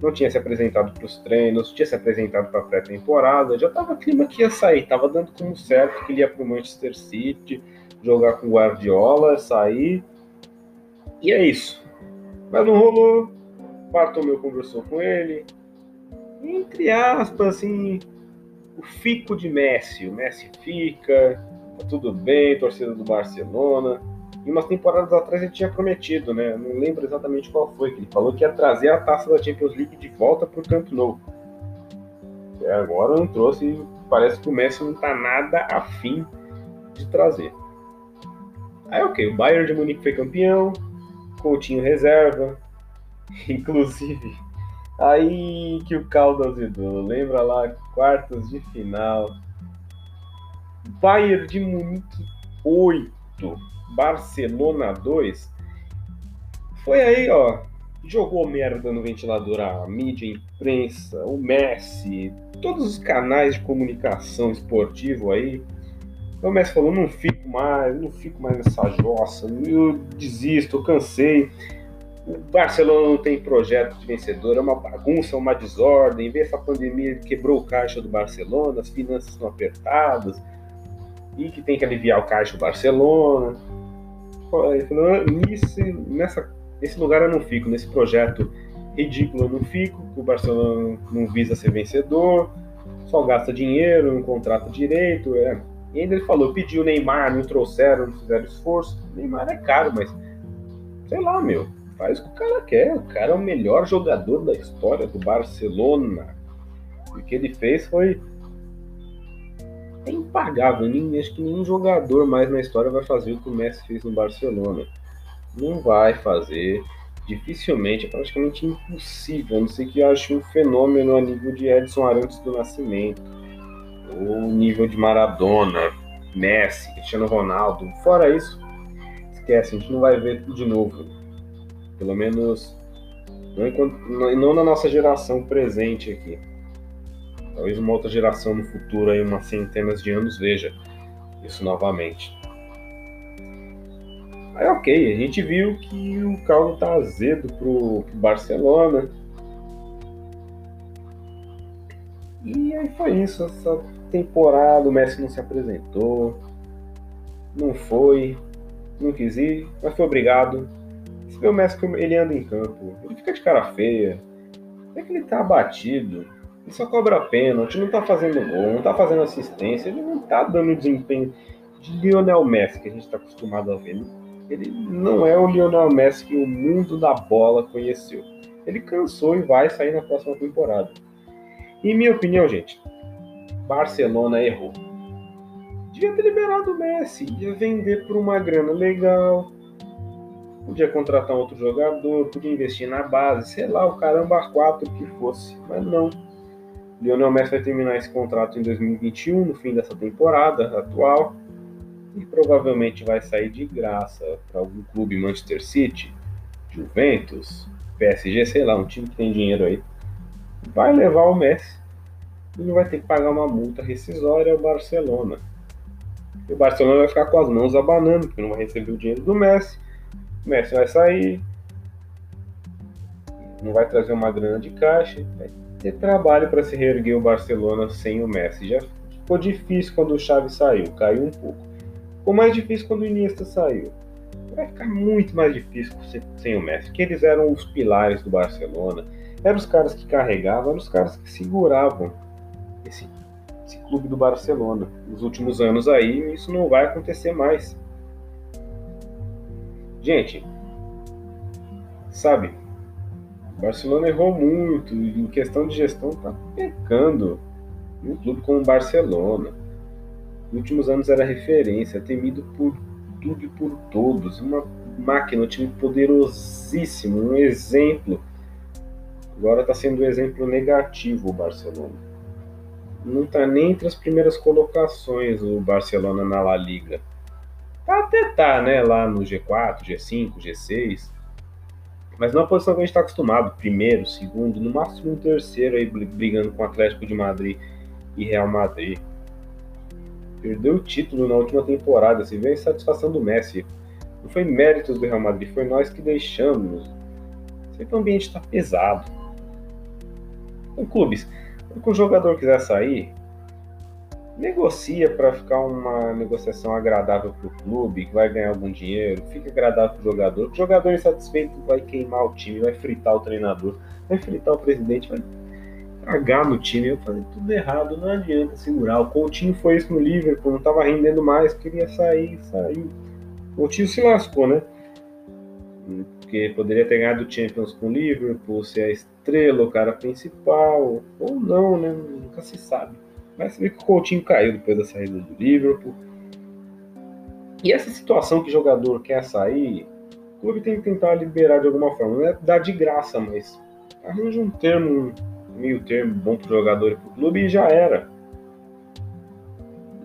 Não 0.00 0.10
tinha 0.10 0.28
se 0.28 0.36
apresentado 0.36 0.92
para 0.92 1.06
os 1.06 1.18
treinos, 1.18 1.72
tinha 1.72 1.86
se 1.86 1.94
apresentado 1.94 2.50
para 2.50 2.60
a 2.60 2.64
pré-temporada, 2.64 3.56
já 3.56 3.68
estava 3.68 3.94
clima 3.96 4.26
que 4.26 4.42
ia 4.42 4.50
sair, 4.50 4.80
estava 4.80 5.08
dando 5.08 5.30
como 5.38 5.56
certo 5.56 6.04
que 6.04 6.12
ele 6.12 6.20
ia 6.20 6.28
para 6.28 6.42
o 6.42 6.46
Manchester 6.46 6.96
City, 6.96 7.62
jogar 8.02 8.34
com 8.34 8.48
o 8.48 8.50
Guardiola, 8.52 9.38
sair. 9.38 10.02
E 11.20 11.32
é 11.32 11.44
isso. 11.44 11.81
Mas 12.52 12.66
não 12.66 12.78
rolou. 12.78 13.32
Bartomeu 13.90 14.38
conversou 14.38 14.82
com 14.82 15.00
ele. 15.00 15.44
Entre 16.42 16.90
aspas, 16.90 17.56
assim, 17.56 17.98
o 18.76 18.82
fico 18.82 19.34
de 19.34 19.48
Messi. 19.48 20.06
O 20.06 20.12
Messi 20.12 20.50
fica, 20.62 21.42
tá 21.78 21.86
tudo 21.86 22.12
bem, 22.12 22.58
torcida 22.58 22.94
do 22.94 23.04
Barcelona. 23.04 24.00
E 24.44 24.50
umas 24.50 24.66
temporadas 24.66 25.12
atrás 25.12 25.42
ele 25.42 25.52
tinha 25.52 25.70
prometido, 25.70 26.34
né? 26.34 26.56
Não 26.56 26.78
lembro 26.78 27.04
exatamente 27.04 27.50
qual 27.50 27.72
foi, 27.76 27.92
que 27.92 28.00
ele 28.00 28.08
falou 28.10 28.34
que 28.34 28.44
ia 28.44 28.52
trazer 28.52 28.90
a 28.90 29.00
taça 29.00 29.30
da 29.30 29.42
Champions 29.42 29.74
League 29.76 29.96
de 29.96 30.08
volta 30.08 30.46
pro 30.46 30.62
Camp 30.62 30.90
Nou. 30.90 31.18
E 32.60 32.66
agora 32.66 33.16
não 33.16 33.26
trouxe, 33.26 33.80
parece 34.10 34.40
que 34.40 34.48
o 34.48 34.52
Messi 34.52 34.82
não 34.82 34.94
tá 34.94 35.14
nada 35.14 35.66
afim 35.70 36.26
de 36.94 37.08
trazer. 37.08 37.52
Aí 38.90 39.02
ok, 39.02 39.28
o 39.28 39.36
Bayern 39.36 39.66
de 39.66 39.74
Munique 39.74 40.02
foi 40.02 40.12
campeão, 40.12 40.72
Coutinho 41.42 41.82
reserva. 41.82 42.56
Inclusive, 43.48 44.36
Aí 45.02 45.82
que 45.86 45.96
o 45.96 46.04
caldo 46.04 46.46
azedou. 46.46 47.04
Lembra 47.04 47.42
lá, 47.42 47.68
quartas 47.94 48.48
de 48.48 48.60
final. 48.72 49.34
Bayern 51.00 51.46
de 51.46 51.60
Munique 51.60 52.24
8, 52.64 53.10
Barcelona 53.96 54.92
2. 54.92 55.50
Foi 56.84 57.00
aí, 57.00 57.30
ó. 57.30 57.60
Jogou 58.04 58.48
merda 58.48 58.92
no 58.92 59.02
ventilador 59.02 59.60
a 59.60 59.86
mídia, 59.86 60.28
a 60.28 60.32
imprensa, 60.32 61.24
o 61.24 61.36
Messi, 61.38 62.32
todos 62.60 62.84
os 62.84 62.98
canais 62.98 63.54
de 63.54 63.60
comunicação 63.60 64.50
esportivo 64.50 65.30
aí. 65.30 65.62
Então 66.36 66.50
o 66.50 66.52
Messi 66.52 66.74
falou: 66.74 66.92
não 66.92 67.08
fico 67.08 67.31
mais, 67.52 68.00
não 68.00 68.10
fico 68.10 68.42
mais 68.42 68.56
nessa 68.56 68.88
jossa, 68.88 69.46
eu 69.46 69.98
desisto, 70.16 70.78
eu 70.78 70.82
cansei. 70.82 71.50
O 72.26 72.38
Barcelona 72.52 73.08
não 73.08 73.18
tem 73.18 73.40
projeto 73.40 73.98
de 73.98 74.06
vencedor, 74.06 74.56
é 74.56 74.60
uma 74.60 74.76
bagunça, 74.76 75.34
é 75.34 75.38
uma 75.38 75.54
desordem. 75.54 76.30
Vê 76.30 76.40
essa 76.40 76.56
pandemia 76.56 77.16
quebrou 77.16 77.58
o 77.58 77.64
caixa 77.64 78.00
do 78.00 78.08
Barcelona, 78.08 78.80
as 78.80 78.88
finanças 78.88 79.30
estão 79.30 79.48
apertadas 79.48 80.40
e 81.36 81.50
que 81.50 81.62
tem 81.62 81.78
que 81.78 81.84
aliviar 81.84 82.20
o 82.20 82.26
caixa 82.26 82.56
do 82.56 82.60
Barcelona. 82.60 83.56
Ele 84.72 84.84
falou: 84.86 85.24
nesse, 85.48 85.82
nessa, 85.82 86.48
nesse 86.80 86.98
lugar 86.98 87.22
eu 87.22 87.30
não 87.30 87.40
fico, 87.40 87.68
nesse 87.68 87.88
projeto 87.88 88.50
ridículo 88.96 89.44
eu 89.44 89.48
não 89.48 89.64
fico, 89.64 90.02
o 90.16 90.22
Barcelona 90.22 90.98
não 91.10 91.26
visa 91.26 91.56
ser 91.56 91.70
vencedor, 91.70 92.50
só 93.06 93.22
gasta 93.22 93.52
dinheiro, 93.52 94.12
não 94.12 94.22
contrata 94.22 94.70
direito. 94.70 95.34
É. 95.34 95.60
E 95.92 96.00
ainda 96.00 96.14
ele 96.14 96.24
falou: 96.24 96.52
pediu 96.52 96.82
o 96.82 96.84
Neymar, 96.84 97.34
não 97.34 97.42
trouxeram, 97.42 98.06
não 98.06 98.18
fizeram 98.18 98.44
esforço. 98.44 98.98
O 99.12 99.16
Neymar 99.16 99.48
é 99.48 99.56
caro, 99.56 99.92
mas 99.94 100.14
sei 101.08 101.20
lá, 101.20 101.40
meu 101.40 101.66
faz 102.02 102.18
o 102.18 102.24
que 102.24 102.28
o 102.30 102.32
cara 102.32 102.60
quer. 102.62 102.96
O 102.96 103.02
cara 103.02 103.32
é 103.32 103.34
o 103.34 103.38
melhor 103.38 103.86
jogador 103.86 104.44
da 104.44 104.52
história 104.52 105.06
do 105.06 105.18
Barcelona. 105.20 106.34
E 107.16 107.20
o 107.20 107.22
que 107.22 107.34
ele 107.36 107.54
fez 107.54 107.86
foi 107.86 108.20
é 110.04 110.10
impagável. 110.10 110.88
Nem, 110.88 111.18
acho 111.18 111.34
que 111.34 111.42
nenhum 111.42 111.64
jogador 111.64 112.26
mais 112.26 112.50
na 112.50 112.60
história 112.60 112.90
vai 112.90 113.04
fazer 113.04 113.32
o 113.32 113.38
que 113.38 113.48
o 113.48 113.54
Messi 113.54 113.86
fez 113.86 114.02
no 114.02 114.10
Barcelona. 114.10 114.84
Não 115.56 115.80
vai 115.80 116.14
fazer. 116.14 116.82
Dificilmente, 117.28 118.06
é 118.06 118.08
praticamente 118.08 118.66
impossível. 118.66 119.58
A 119.58 119.60
não 119.60 119.68
sei 119.68 119.86
que 119.86 120.02
ache 120.02 120.34
um 120.34 120.40
fenômeno 120.40 121.16
a 121.16 121.20
nível 121.20 121.54
de 121.54 121.68
Edson 121.68 122.04
Arantes 122.04 122.40
do 122.40 122.52
Nascimento. 122.52 123.22
Ou 124.20 124.42
nível 124.42 124.86
de 124.86 124.96
Maradona, 124.96 125.92
Messi, 126.34 126.92
Cristiano 126.94 127.26
Ronaldo. 127.26 127.86
Fora 128.02 128.34
isso, 128.34 128.60
esquece, 129.32 129.76
a 129.76 129.78
gente 129.78 129.92
não 129.92 130.00
vai 130.00 130.18
ver 130.20 130.42
de 130.44 130.64
novo. 130.64 131.04
Pelo 131.98 132.14
menos 132.14 132.76
não, 133.56 133.66
enquanto, 133.66 133.98
não 134.08 134.54
na 134.54 134.64
nossa 134.64 134.88
geração 134.88 135.42
presente 135.42 136.10
aqui. 136.10 136.38
Talvez 137.54 137.78
uma 137.78 137.92
outra 137.92 138.08
geração 138.08 138.54
no 138.54 138.64
futuro, 138.64 139.10
aí, 139.10 139.20
umas 139.20 139.46
centenas 139.46 140.02
de 140.02 140.10
anos, 140.10 140.38
veja 140.38 140.72
isso 141.44 141.62
novamente. 141.62 142.34
Aí, 144.54 144.66
ok, 144.68 145.12
a 145.12 145.16
gente 145.16 145.42
viu 145.42 145.76
que 145.78 146.22
o 146.24 146.42
caldo 146.44 146.78
tá 146.78 146.94
azedo 146.94 147.52
pro, 147.54 148.02
pro 148.02 148.16
Barcelona. 148.16 149.10
E 152.44 152.74
aí 152.74 152.88
foi 152.96 153.22
isso. 153.22 153.44
Essa 153.44 153.78
temporada 154.12 154.88
o 154.88 154.92
Messi 154.92 155.20
não 155.20 155.28
se 155.28 155.40
apresentou. 155.40 156.38
Não 157.56 157.74
foi. 157.74 158.38
Não 159.00 159.10
quis 159.10 159.36
ir, 159.36 159.66
mas 159.82 159.94
foi 159.94 160.06
obrigado 160.06 160.68
vê 161.42 161.48
o 161.48 161.52
Messi 161.52 161.76
ele 161.96 162.16
anda 162.16 162.32
em 162.32 162.44
campo, 162.44 162.96
ele 163.02 163.16
fica 163.16 163.32
de 163.32 163.40
cara 163.40 163.64
feia, 163.72 164.22
é 164.94 165.02
que 165.02 165.12
ele 165.12 165.24
tá 165.24 165.40
abatido, 165.40 166.24
ele 166.62 166.72
só 166.72 166.86
cobra 166.86 167.20
pênalti, 167.22 167.78
não 167.78 167.88
tá 167.88 168.00
fazendo 168.00 168.48
gol, 168.48 168.74
não 168.74 168.80
tá 168.80 168.94
fazendo 168.94 169.22
assistência, 169.22 169.88
ele 169.88 170.00
não 170.00 170.20
tá 170.20 170.44
dando 170.44 170.76
desempenho 170.76 171.34
de 171.80 171.98
Lionel 171.98 172.44
Messi 172.44 172.80
que 172.80 172.88
a 172.88 172.92
gente 172.92 173.08
tá 173.08 173.16
acostumado 173.16 173.72
a 173.72 173.76
ver. 173.76 174.00
Ele 174.48 174.70
não 174.70 175.26
é 175.26 175.36
o 175.36 175.48
Lionel 175.48 175.90
Messi 175.90 176.24
que 176.24 176.36
o 176.36 176.46
mundo 176.46 176.98
da 176.98 177.12
bola 177.12 177.64
conheceu. 177.64 178.22
Ele 178.64 178.78
cansou 178.78 179.34
e 179.34 179.42
vai 179.42 179.68
sair 179.68 179.92
na 179.92 180.02
próxima 180.02 180.36
temporada. 180.36 180.90
Em 181.82 181.96
minha 181.96 182.12
opinião, 182.12 182.46
gente, 182.46 182.80
Barcelona 183.66 184.42
errou. 184.42 184.72
Devia 185.92 186.14
ter 186.14 186.22
liberado 186.22 186.72
o 186.72 186.78
Messi, 186.78 187.26
ia 187.38 187.54
vender 187.54 188.06
por 188.06 188.16
uma 188.16 188.38
grana 188.38 188.72
legal, 188.72 189.52
Podia 190.64 190.88
contratar 190.88 191.34
outro 191.34 191.56
jogador, 191.56 192.26
podia 192.26 192.52
investir 192.52 192.88
na 192.88 193.02
base, 193.02 193.52
sei 193.52 193.66
lá, 193.66 193.84
o 193.84 193.96
caramba 193.96 194.48
quatro 194.50 194.88
que 194.92 195.06
fosse, 195.18 195.56
mas 195.68 195.84
não. 195.84 196.08
Lionel 197.00 197.32
Messi 197.32 197.50
vai 197.50 197.62
terminar 197.62 197.96
esse 197.96 198.08
contrato 198.08 198.58
em 198.58 198.62
2021, 198.62 199.44
no 199.44 199.54
fim 199.54 199.74
dessa 199.74 199.94
temporada 199.96 200.78
atual, 200.78 201.34
e 202.14 202.24
provavelmente 202.24 203.02
vai 203.02 203.20
sair 203.20 203.50
de 203.50 203.66
graça 203.66 204.38
para 204.50 204.60
algum 204.60 204.82
clube, 204.92 205.16
Manchester 205.16 205.60
City, 205.60 206.14
Juventus, 206.70 207.68
PSG, 207.98 208.46
sei 208.46 208.64
lá, 208.64 208.76
um 208.76 208.86
time 208.86 209.08
que 209.08 209.16
tem 209.16 209.32
dinheiro 209.32 209.64
aí. 209.64 209.82
Vai 210.72 210.92
levar 210.92 211.24
o 211.24 211.34
Messi 211.34 211.81
e 212.58 212.62
não 212.62 212.74
vai 212.74 212.88
ter 212.88 213.00
que 213.00 213.06
pagar 213.06 213.30
uma 213.30 213.46
multa 213.46 213.82
rescisória 213.82 214.52
ao 214.52 214.58
Barcelona. 214.58 215.38
E 216.48 216.52
o 216.52 216.56
Barcelona 216.56 216.98
vai 216.98 217.08
ficar 217.08 217.26
com 217.26 217.38
as 217.40 217.48
mãos 217.48 217.74
abanando, 217.74 218.26
porque 218.26 218.42
não 218.42 218.50
vai 218.50 218.58
receber 218.58 218.92
o 218.92 218.96
dinheiro 218.96 219.22
do 219.22 219.34
Messi 219.34 219.78
o 220.44 220.48
Messi 220.48 220.74
vai 220.74 220.88
sair, 220.88 221.40
não 223.62 223.72
vai 223.72 223.88
trazer 223.88 224.12
uma 224.12 224.30
grana 224.30 224.58
de 224.58 224.70
caixa, 224.70 225.24
vai 225.38 225.48
ter 225.78 225.92
trabalho 225.92 226.48
para 226.48 226.64
se 226.64 226.74
reerguer 226.74 227.16
o 227.16 227.20
Barcelona 227.20 227.88
sem 227.90 228.22
o 228.22 228.28
Messi. 228.28 228.68
Já 228.68 228.80
ficou 229.08 229.38
difícil 229.38 229.94
quando 229.94 230.14
o 230.14 230.18
Xavi 230.18 230.52
saiu, 230.52 230.90
caiu 230.92 231.26
um 231.26 231.30
pouco. 231.30 231.58
Ficou 232.18 232.34
mais 232.34 232.54
difícil 232.54 232.88
quando 232.88 233.02
o 233.02 233.06
Iniesta 233.06 233.44
saiu. 233.44 233.92
Vai 234.54 234.66
ficar 234.66 234.88
muito 234.88 235.34
mais 235.34 235.54
difícil 235.54 235.96
sem 236.36 236.56
o 236.56 236.60
Messi, 236.60 236.88
porque 236.88 237.02
eles 237.02 237.22
eram 237.22 237.52
os 237.52 237.64
pilares 237.66 238.20
do 238.22 238.30
Barcelona, 238.30 239.04
eram 239.44 239.56
os 239.56 239.66
caras 239.66 239.94
que 239.94 240.06
carregavam, 240.06 240.70
eram 240.70 240.78
os 240.78 240.88
caras 240.88 241.16
que 241.16 241.30
seguravam 241.30 242.12
esse, 242.84 243.08
esse 243.66 243.78
clube 243.88 244.08
do 244.08 244.16
Barcelona. 244.16 244.88
Nos 245.08 245.22
últimos 245.22 245.60
anos 245.60 245.88
aí, 245.88 246.34
isso 246.34 246.52
não 246.52 246.68
vai 246.68 246.86
acontecer 246.86 247.32
mais. 247.32 247.76
Gente, 250.00 250.44
sabe, 252.10 252.52
o 253.56 253.60
Barcelona 253.60 254.08
errou 254.08 254.34
muito 254.34 254.94
em 254.94 255.26
questão 255.28 255.68
de 255.68 255.76
gestão 255.76 256.10
tá 256.10 256.34
pecando 256.56 257.38
um 258.04 258.16
clube 258.16 258.40
como 258.40 258.58
o 258.58 258.64
Barcelona. 258.64 259.52
Nos 260.50 260.60
últimos 260.60 260.88
anos 260.88 261.08
era 261.08 261.24
referência, 261.24 262.00
temido 262.00 262.42
por 262.56 262.76
tudo 263.20 263.44
e 263.44 263.48
por 263.48 263.76
todos, 263.90 264.40
uma 264.40 264.64
máquina, 264.98 265.44
um 265.44 265.46
time 265.46 265.68
poderosíssimo, 265.78 267.30
um 267.30 267.36
exemplo. 267.36 268.20
Agora 269.38 269.62
está 269.62 269.72
sendo 269.72 270.02
um 270.02 270.04
exemplo 270.04 270.46
negativo 270.46 271.30
o 271.30 271.32
Barcelona. 271.32 272.11
Não 273.04 273.24
está 273.24 273.46
nem 273.46 273.72
entre 273.72 273.86
as 273.86 273.94
primeiras 273.94 274.36
colocações 274.36 275.42
o 275.42 275.60
Barcelona 275.60 276.24
na 276.24 276.40
La 276.40 276.56
Liga 276.56 277.00
até 278.12 278.28
tá, 278.30 278.62
né, 278.62 278.82
lá 278.82 279.08
no 279.08 279.20
G4, 279.20 279.82
G5, 279.82 280.38
G6, 280.38 281.10
mas 282.18 282.32
não 282.32 282.42
é 282.42 282.46
posição 282.46 282.74
que 282.74 282.80
a 282.80 282.82
gente 282.82 282.90
está 282.90 283.00
acostumado, 283.00 283.56
primeiro, 283.56 284.06
segundo, 284.06 284.60
no 284.60 284.70
máximo 284.70 285.12
um 285.12 285.16
terceiro 285.16 285.76
aí 285.76 285.86
brigando 285.86 286.52
com 286.52 286.62
o 286.62 286.66
Atlético 286.66 287.04
de 287.04 287.14
Madrid 287.14 287.58
e 288.16 288.24
Real 288.24 288.46
Madrid. 288.46 288.98
Perdeu 290.40 290.76
o 290.76 290.78
título 290.78 291.26
na 291.26 291.34
última 291.34 291.62
temporada, 291.62 292.24
se 292.24 292.36
vê 292.36 292.50
a 292.50 292.52
insatisfação 292.52 293.10
do 293.10 293.20
Messi. 293.20 293.64
Não 294.22 294.28
foi 294.28 294.44
méritos 294.44 294.98
do 294.98 295.06
Real 295.06 295.20
Madrid, 295.20 295.52
foi 295.52 295.64
nós 295.64 295.88
que 295.88 296.02
deixamos. 296.02 296.88
Sempre 297.76 297.94
o 297.94 297.98
ambiente 297.98 298.26
está 298.26 298.40
pesado. 298.40 299.10
Com 300.74 300.86
clubes, 300.86 301.28
quando 301.80 301.94
o 301.94 301.94
jogador 301.94 302.38
quiser 302.38 302.60
sair, 302.60 303.12
negocia 304.36 305.10
para 305.10 305.32
ficar 305.32 305.60
uma 305.60 306.12
negociação 306.12 306.74
agradável 306.74 307.34
para 307.38 307.46
o 307.46 307.50
clube, 307.62 308.06
que 308.06 308.14
vai 308.14 308.28
ganhar 308.28 308.50
algum 308.50 308.70
dinheiro, 308.70 309.22
fica 309.26 309.50
agradável 309.50 309.96
para 309.96 310.00
o 310.00 310.12
jogador. 310.12 310.50
O 310.50 310.54
jogador 310.54 310.92
insatisfeito 310.92 311.54
vai 311.66 311.80
queimar 311.80 312.24
o 312.24 312.34
time, 312.34 312.60
vai 312.60 312.74
fritar 312.74 313.14
o 313.14 313.20
treinador, 313.20 313.76
vai 314.08 314.18
fritar 314.18 314.54
o 314.54 314.58
presidente, 314.58 315.08
vai 315.08 315.22
cagar 316.04 316.48
no 316.48 316.58
time. 316.58 316.88
Eu 316.88 316.98
falei 316.98 317.22
tudo 317.32 317.52
errado, 317.52 317.96
não 317.96 318.08
adianta 318.08 318.56
segurar. 318.56 319.00
O 319.00 319.10
Coutinho 319.10 319.54
foi 319.54 319.76
isso 319.76 319.92
no 319.92 320.00
Liverpool, 320.00 320.52
não 320.52 320.58
estava 320.58 320.82
rendendo 320.84 321.22
mais, 321.22 321.54
queria 321.54 321.88
sair, 321.88 322.38
sair. 322.44 322.86
O 323.52 323.56
Coutinho 323.56 323.88
se 323.88 324.00
lascou, 324.02 324.46
né? 324.46 324.62
Porque 326.20 326.52
poderia 326.56 326.86
ter 326.86 326.98
ganhado 326.98 327.24
o 327.24 327.30
Champions 327.30 327.72
com 327.74 327.88
o 327.88 327.92
Liverpool, 327.92 328.64
ser 328.64 328.92
a 329.22 329.30
estrela, 329.30 329.62
o 329.62 329.70
cara 329.70 329.92
principal, 329.92 331.02
ou 331.18 331.40
não, 331.40 331.78
né? 331.78 331.92
Nunca 331.92 332.42
se 332.42 332.58
sabe. 332.58 332.96
Mas 333.38 333.54
você 333.54 333.62
vê 333.62 333.70
que 333.70 333.82
o 333.82 333.86
Coutinho 333.86 334.22
caiu 334.22 334.52
depois 334.52 334.76
da 334.76 334.84
saída 334.84 335.18
do 335.18 335.34
Liverpool. 335.38 335.94
E 337.62 337.72
essa 337.72 337.90
situação 337.90 338.42
que 338.42 338.48
o 338.48 338.52
jogador 338.52 339.00
quer 339.02 339.22
sair, 339.22 339.86
o 340.38 340.40
clube 340.40 340.60
tem 340.60 340.76
que 340.76 340.82
tentar 340.82 341.14
liberar 341.14 341.60
de 341.60 341.66
alguma 341.66 341.96
forma. 341.96 342.16
Não 342.16 342.26
é 342.26 342.38
dar 342.42 342.58
de 342.58 342.72
graça, 342.72 343.20
mas 343.20 343.60
Arranja 344.04 344.40
um 344.40 344.50
termo, 344.50 345.12
um 345.54 345.60
meio 345.60 345.80
termo 345.84 346.14
bom 346.14 346.36
pro 346.36 346.48
jogador 346.48 346.92
e 346.92 346.96
pro 346.96 347.10
clube 347.10 347.44
e 347.44 347.48
já 347.48 347.68
era. 347.68 348.10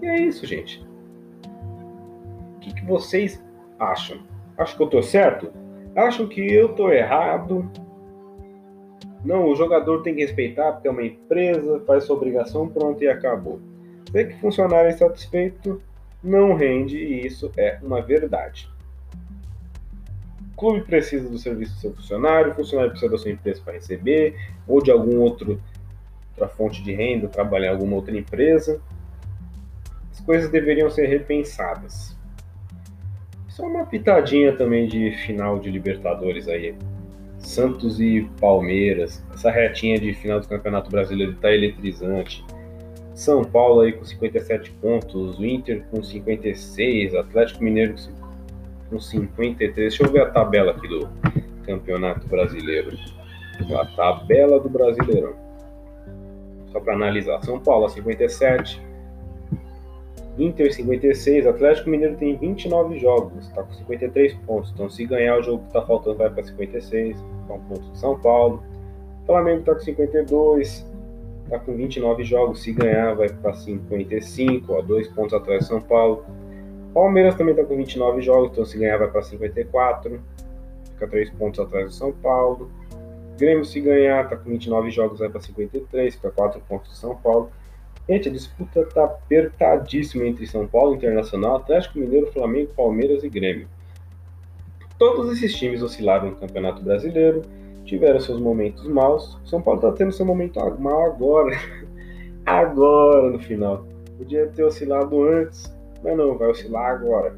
E 0.02 0.06
é 0.06 0.22
isso, 0.22 0.46
gente. 0.46 0.86
O 2.56 2.60
que, 2.60 2.74
que 2.76 2.86
vocês 2.86 3.44
acham? 3.80 4.20
Acham 4.56 4.78
que 4.78 4.84
eu 4.84 4.88
tô 4.88 5.02
certo? 5.02 5.52
Acham 5.96 6.28
que 6.28 6.42
eu 6.42 6.76
tô 6.76 6.92
errado? 6.92 7.70
Não, 9.24 9.50
o 9.50 9.56
jogador 9.56 10.04
tem 10.04 10.16
que 10.16 10.22
respeitar 10.22 10.72
porque 10.74 10.88
é 10.88 10.92
uma 10.92 11.04
empresa, 11.04 11.82
faz 11.86 12.04
sua 12.04 12.16
obrigação, 12.16 12.68
pronto 12.68 13.04
e 13.04 13.08
acabou. 13.08 13.60
Vê 14.12 14.26
que 14.26 14.40
funcionário 14.40 14.90
insatisfeito 14.90 15.82
não 16.24 16.54
rende 16.54 16.98
e 16.98 17.26
isso 17.26 17.52
é 17.58 17.80
uma 17.82 18.02
verdade. 18.02 18.70
O 20.54 20.58
clube 20.58 20.82
precisa 20.82 21.30
do 21.30 21.38
serviço 21.38 21.76
do 21.76 21.82
seu 21.82 21.94
funcionário, 21.94 22.52
o 22.52 22.56
funcionário 22.56 22.92
precisa 22.92 23.12
da 23.12 23.18
sua 23.18 23.32
empresa 23.32 23.62
para 23.64 23.74
receber, 23.74 24.36
ou 24.68 24.82
de 24.82 24.92
algum 24.92 25.20
outro 25.20 25.62
outra 26.38 26.48
fonte 26.48 26.84
de 26.84 26.94
renda, 26.94 27.28
trabalhar 27.28 27.70
em 27.70 27.72
alguma 27.72 27.96
outra 27.96 28.16
empresa. 28.16 28.80
As 30.12 30.20
coisas 30.20 30.50
deveriam 30.50 30.90
ser 30.90 31.08
repensadas. 31.08 32.16
Só 33.48 33.66
uma 33.66 33.86
pitadinha 33.86 34.56
também 34.56 34.88
de 34.88 35.12
final 35.26 35.60
de 35.60 35.72
Libertadores 35.72 36.48
aí. 36.48 36.76
Santos 37.40 38.00
e 38.00 38.30
Palmeiras. 38.40 39.24
Essa 39.34 39.52
retinha 39.52 40.00
de 40.00 40.14
final 40.14 40.40
do 40.40 40.48
Campeonato 40.48 40.90
Brasileiro 40.90 41.34
está 41.34 41.52
eletrizante. 41.52 42.44
São 43.14 43.44
Paulo 43.44 43.82
aí 43.82 43.94
com 43.94 44.06
57 44.06 44.72
pontos, 44.82 45.40
o 45.40 45.46
Inter 45.46 45.84
com 45.90 46.04
56, 46.04 47.16
Atlético 47.16 47.64
Mineiro 47.64 47.96
com 48.90 49.00
53. 49.00 49.76
Deixa 49.76 50.04
eu 50.04 50.12
ver 50.12 50.22
a 50.22 50.30
tabela 50.30 50.72
aqui 50.72 50.88
do 50.88 51.10
Campeonato 51.66 52.28
Brasileiro. 52.28 52.98
A 53.76 53.86
tabela 53.86 54.60
do 54.60 54.70
Brasileirão. 54.70 55.34
Só 56.72 56.80
para 56.80 56.94
analisar. 56.94 57.44
São 57.44 57.60
Paulo 57.60 57.90
57, 57.90 58.80
Inter 60.38 60.72
56, 60.72 61.48
Atlético 61.48 61.90
Mineiro 61.90 62.16
tem 62.16 62.36
29 62.38 63.00
jogos, 63.00 63.48
está 63.48 63.64
com 63.64 63.74
53 63.74 64.34
pontos. 64.46 64.72
Então, 64.74 64.90
se 64.90 65.06
ganhar 65.06 65.40
o 65.40 65.44
jogo 65.44 65.60
que 65.64 65.68
está 65.68 65.82
faltando, 65.82 66.18
vai 66.18 66.30
para 66.30 66.44
56, 66.44 67.18
está 67.18 67.54
um 67.54 67.60
ponto 67.62 67.92
de 67.92 67.98
São 67.98 68.20
Paulo. 68.20 68.64
Flamengo 69.26 69.60
está 69.62 69.74
com 69.74 69.80
52, 69.80 70.86
está 71.44 71.60
com 71.60 71.76
29 71.76 72.24
jogos. 72.24 72.62
Se 72.62 72.72
ganhar, 72.72 73.16
vai 73.16 73.30
para 73.30 73.54
55, 73.54 74.74
ó, 74.74 74.82
dois 74.82 75.08
pontos 75.08 75.34
atrás 75.34 75.62
de 75.62 75.68
São 75.68 75.82
Paulo. 75.82 76.24
Palmeiras 76.94 77.36
também 77.36 77.54
está 77.54 77.66
com 77.66 77.76
29 77.76 78.22
jogos, 78.22 78.52
então 78.52 78.66
se 78.66 78.78
ganhar, 78.78 78.98
vai 78.98 79.08
para 79.08 79.22
54, 79.22 80.20
fica 80.94 81.08
3 81.08 81.30
pontos 81.32 81.60
atrás 81.60 81.90
de 81.90 81.96
São 81.96 82.12
Paulo. 82.12 82.72
Grêmio, 83.38 83.66
se 83.66 83.80
ganhar, 83.80 84.24
está 84.24 84.36
com 84.36 84.50
29 84.50 84.90
jogos, 84.90 85.20
vai 85.20 85.30
para 85.30 85.42
53, 85.42 86.16
fica 86.16 86.32
4 86.32 86.60
pontos 86.68 86.92
de 86.92 86.98
São 86.98 87.16
Paulo. 87.16 87.52
Gente, 88.10 88.30
a 88.30 88.32
disputa 88.32 88.80
está 88.82 89.04
apertadíssima 89.04 90.26
entre 90.26 90.48
São 90.48 90.66
Paulo, 90.66 90.96
Internacional, 90.96 91.58
Atlético 91.58 92.00
Mineiro, 92.00 92.32
Flamengo, 92.32 92.72
Palmeiras 92.74 93.22
e 93.22 93.30
Grêmio. 93.30 93.68
Todos 94.98 95.30
esses 95.34 95.54
times 95.54 95.84
oscilaram 95.84 96.30
no 96.30 96.36
Campeonato 96.38 96.82
Brasileiro, 96.82 97.42
tiveram 97.84 98.20
seus 98.22 98.40
momentos 98.40 98.88
maus. 98.88 99.38
São 99.44 99.62
Paulo 99.62 99.80
está 99.80 99.92
tendo 99.92 100.14
seu 100.14 100.26
momento 100.26 100.58
mal 100.80 101.06
agora, 101.06 101.52
agora 102.46 103.30
no 103.30 103.40
final. 103.40 103.86
Podia 104.18 104.48
ter 104.48 104.64
oscilado 104.64 105.24
antes, 105.24 105.76
mas 106.02 106.16
não, 106.16 106.38
vai 106.38 106.48
oscilar 106.50 106.94
agora. 106.94 107.36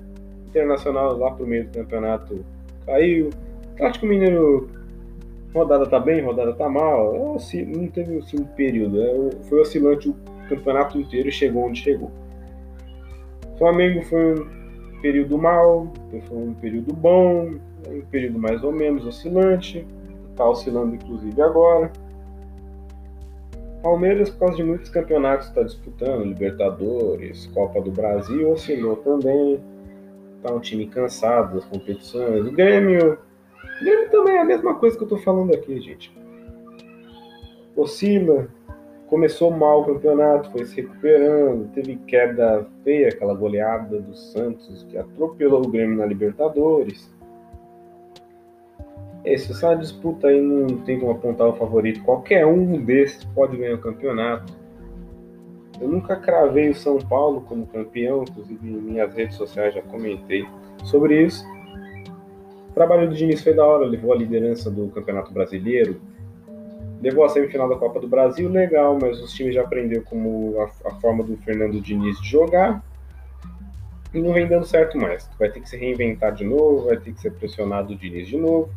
Internacional 0.47 1.17
lá 1.17 1.32
pro 1.32 1.47
meio 1.47 1.65
do 1.65 1.71
campeonato 1.71 2.45
caiu. 2.86 3.32
Atlético 3.73 4.05
Mineiro, 4.05 4.69
rodada 5.51 5.88
tá 5.88 5.99
bem, 5.99 6.21
rodada 6.21 6.53
tá 6.53 6.69
mal. 6.69 7.12
Não 7.13 7.88
teve 7.88 8.19
assim, 8.19 8.39
um 8.39 8.45
período, 8.45 8.99
né? 8.99 9.32
foi 9.49 9.62
oscilante 9.62 10.10
o 10.10 10.15
campeonato 10.50 10.98
inteiro 11.00 11.32
chegou 11.32 11.66
onde 11.66 11.80
chegou. 11.80 12.12
Flamengo 13.58 14.02
foi 14.04 14.40
um 14.40 15.02
período 15.02 15.38
mal, 15.38 15.92
foi 16.28 16.38
um 16.38 16.54
período 16.54 16.94
bom, 16.94 17.56
um 17.88 18.02
período 18.10 18.40
mais 18.40 18.64
ou 18.64 18.72
menos 18.72 19.06
oscilante, 19.06 19.86
está 20.32 20.50
oscilando 20.50 20.96
inclusive 20.96 21.42
agora. 21.42 21.92
Palmeiras, 23.84 24.30
por 24.30 24.40
causa 24.40 24.56
de 24.58 24.64
muitos 24.64 24.90
campeonatos 24.90 25.48
está 25.48 25.64
disputando, 25.64 26.26
Libertadores, 26.26 27.48
Copa 27.48 27.82
do 27.82 27.92
Brasil, 27.92 28.52
oscilou 28.52 28.98
também. 28.98 29.60
Está 30.38 30.54
um 30.54 30.60
time 30.60 30.88
cansado 30.88 31.56
das 31.56 31.66
competições. 31.66 32.46
O 32.46 32.52
Grêmio, 32.52 33.18
o 33.18 33.84
Grêmio 33.84 34.10
também 34.10 34.36
é 34.36 34.40
a 34.40 34.46
mesma 34.46 34.76
coisa 34.76 34.96
que 34.96 35.04
eu 35.04 35.06
estou 35.06 35.20
falando 35.20 35.54
aqui, 35.54 35.80
gente. 35.80 36.14
Oscila, 37.76 38.48
começou 39.10 39.50
mal 39.50 39.82
o 39.82 39.86
campeonato, 39.86 40.52
foi 40.52 40.65
se 40.65 40.82
recuperando, 40.82 41.67
teve 41.74 41.95
queda 42.08 42.65
feia, 42.84 43.10
aquela 43.10 43.34
goleada 43.34 44.00
do 44.00 44.15
Santos 44.15 44.84
que 44.84 44.98
atropelou 44.98 45.65
o 45.65 45.69
Grêmio 45.69 45.98
na 45.98 46.06
Libertadores. 46.06 47.12
Esse, 49.26 49.52
essa 49.52 49.74
disputa 49.76 50.28
aí 50.28 50.39
não 50.39 50.78
tem 50.84 51.00
como 51.00 51.12
apontar 51.12 51.48
o 51.48 51.54
favorito. 51.54 52.04
Qualquer 52.04 52.45
um 52.45 52.84
desses 52.86 53.26
pode 53.26 53.58
ganhar 53.58 53.76
o 53.76 53.82
campeonato. 53.82 54.54
Eu 55.82 55.88
nunca 55.88 56.15
cravei 56.15 56.69
o 56.69 56.76
São 56.76 57.00
Paulo 57.00 57.41
como 57.41 57.65
campeão, 57.65 58.24
inclusive 58.24 58.67
em 58.67 58.82
minhas 58.82 59.13
redes 59.13 59.36
sociais 59.36 59.74
já 59.74 59.82
comentei 59.82 60.45
sobre 60.84 61.24
isso. 61.26 61.43
O 62.69 62.74
trabalho 62.74 63.10
do 63.10 63.15
Diniz 63.15 63.41
foi 63.41 63.54
da 63.54 63.65
hora, 63.65 63.86
levou 63.86 64.13
a 64.13 64.15
liderança 64.15 64.69
do 64.69 64.88
Campeonato 64.89 65.34
Brasileiro, 65.34 66.00
Levou 67.02 67.24
a 67.24 67.30
semifinal 67.30 67.70
da 67.70 67.78
Copa 67.78 68.00
do 68.00 68.08
Brasil, 68.08 68.50
legal, 68.50 68.98
mas 69.02 69.22
os 69.22 69.32
times 69.34 69.56
já 69.56 69.62
aprenderam 69.62 70.04
como 70.04 70.60
a, 70.60 70.90
a, 70.90 70.96
forma 70.96 71.24
do 71.24 71.38
Fernando 71.38 71.80
Diniz 71.80 72.20
de 72.20 72.28
jogar 72.28 72.84
e 74.14 74.20
não 74.20 74.34
vem 74.34 74.48
dando 74.48 74.66
certo 74.66 74.98
mais. 74.98 75.30
Vai 75.40 75.50
ter 75.50 75.62
que 75.62 75.70
se 75.70 75.78
reinventar 75.78 76.34
de 76.34 76.44
novo, 76.44 76.88
vai 76.88 76.98
ter 76.98 77.14
que 77.14 77.22
ser 77.22 77.32
pressionado 77.32 77.94
o 77.94 77.96
Diniz 77.96 78.28
de 78.28 78.38
novo. 78.38 78.70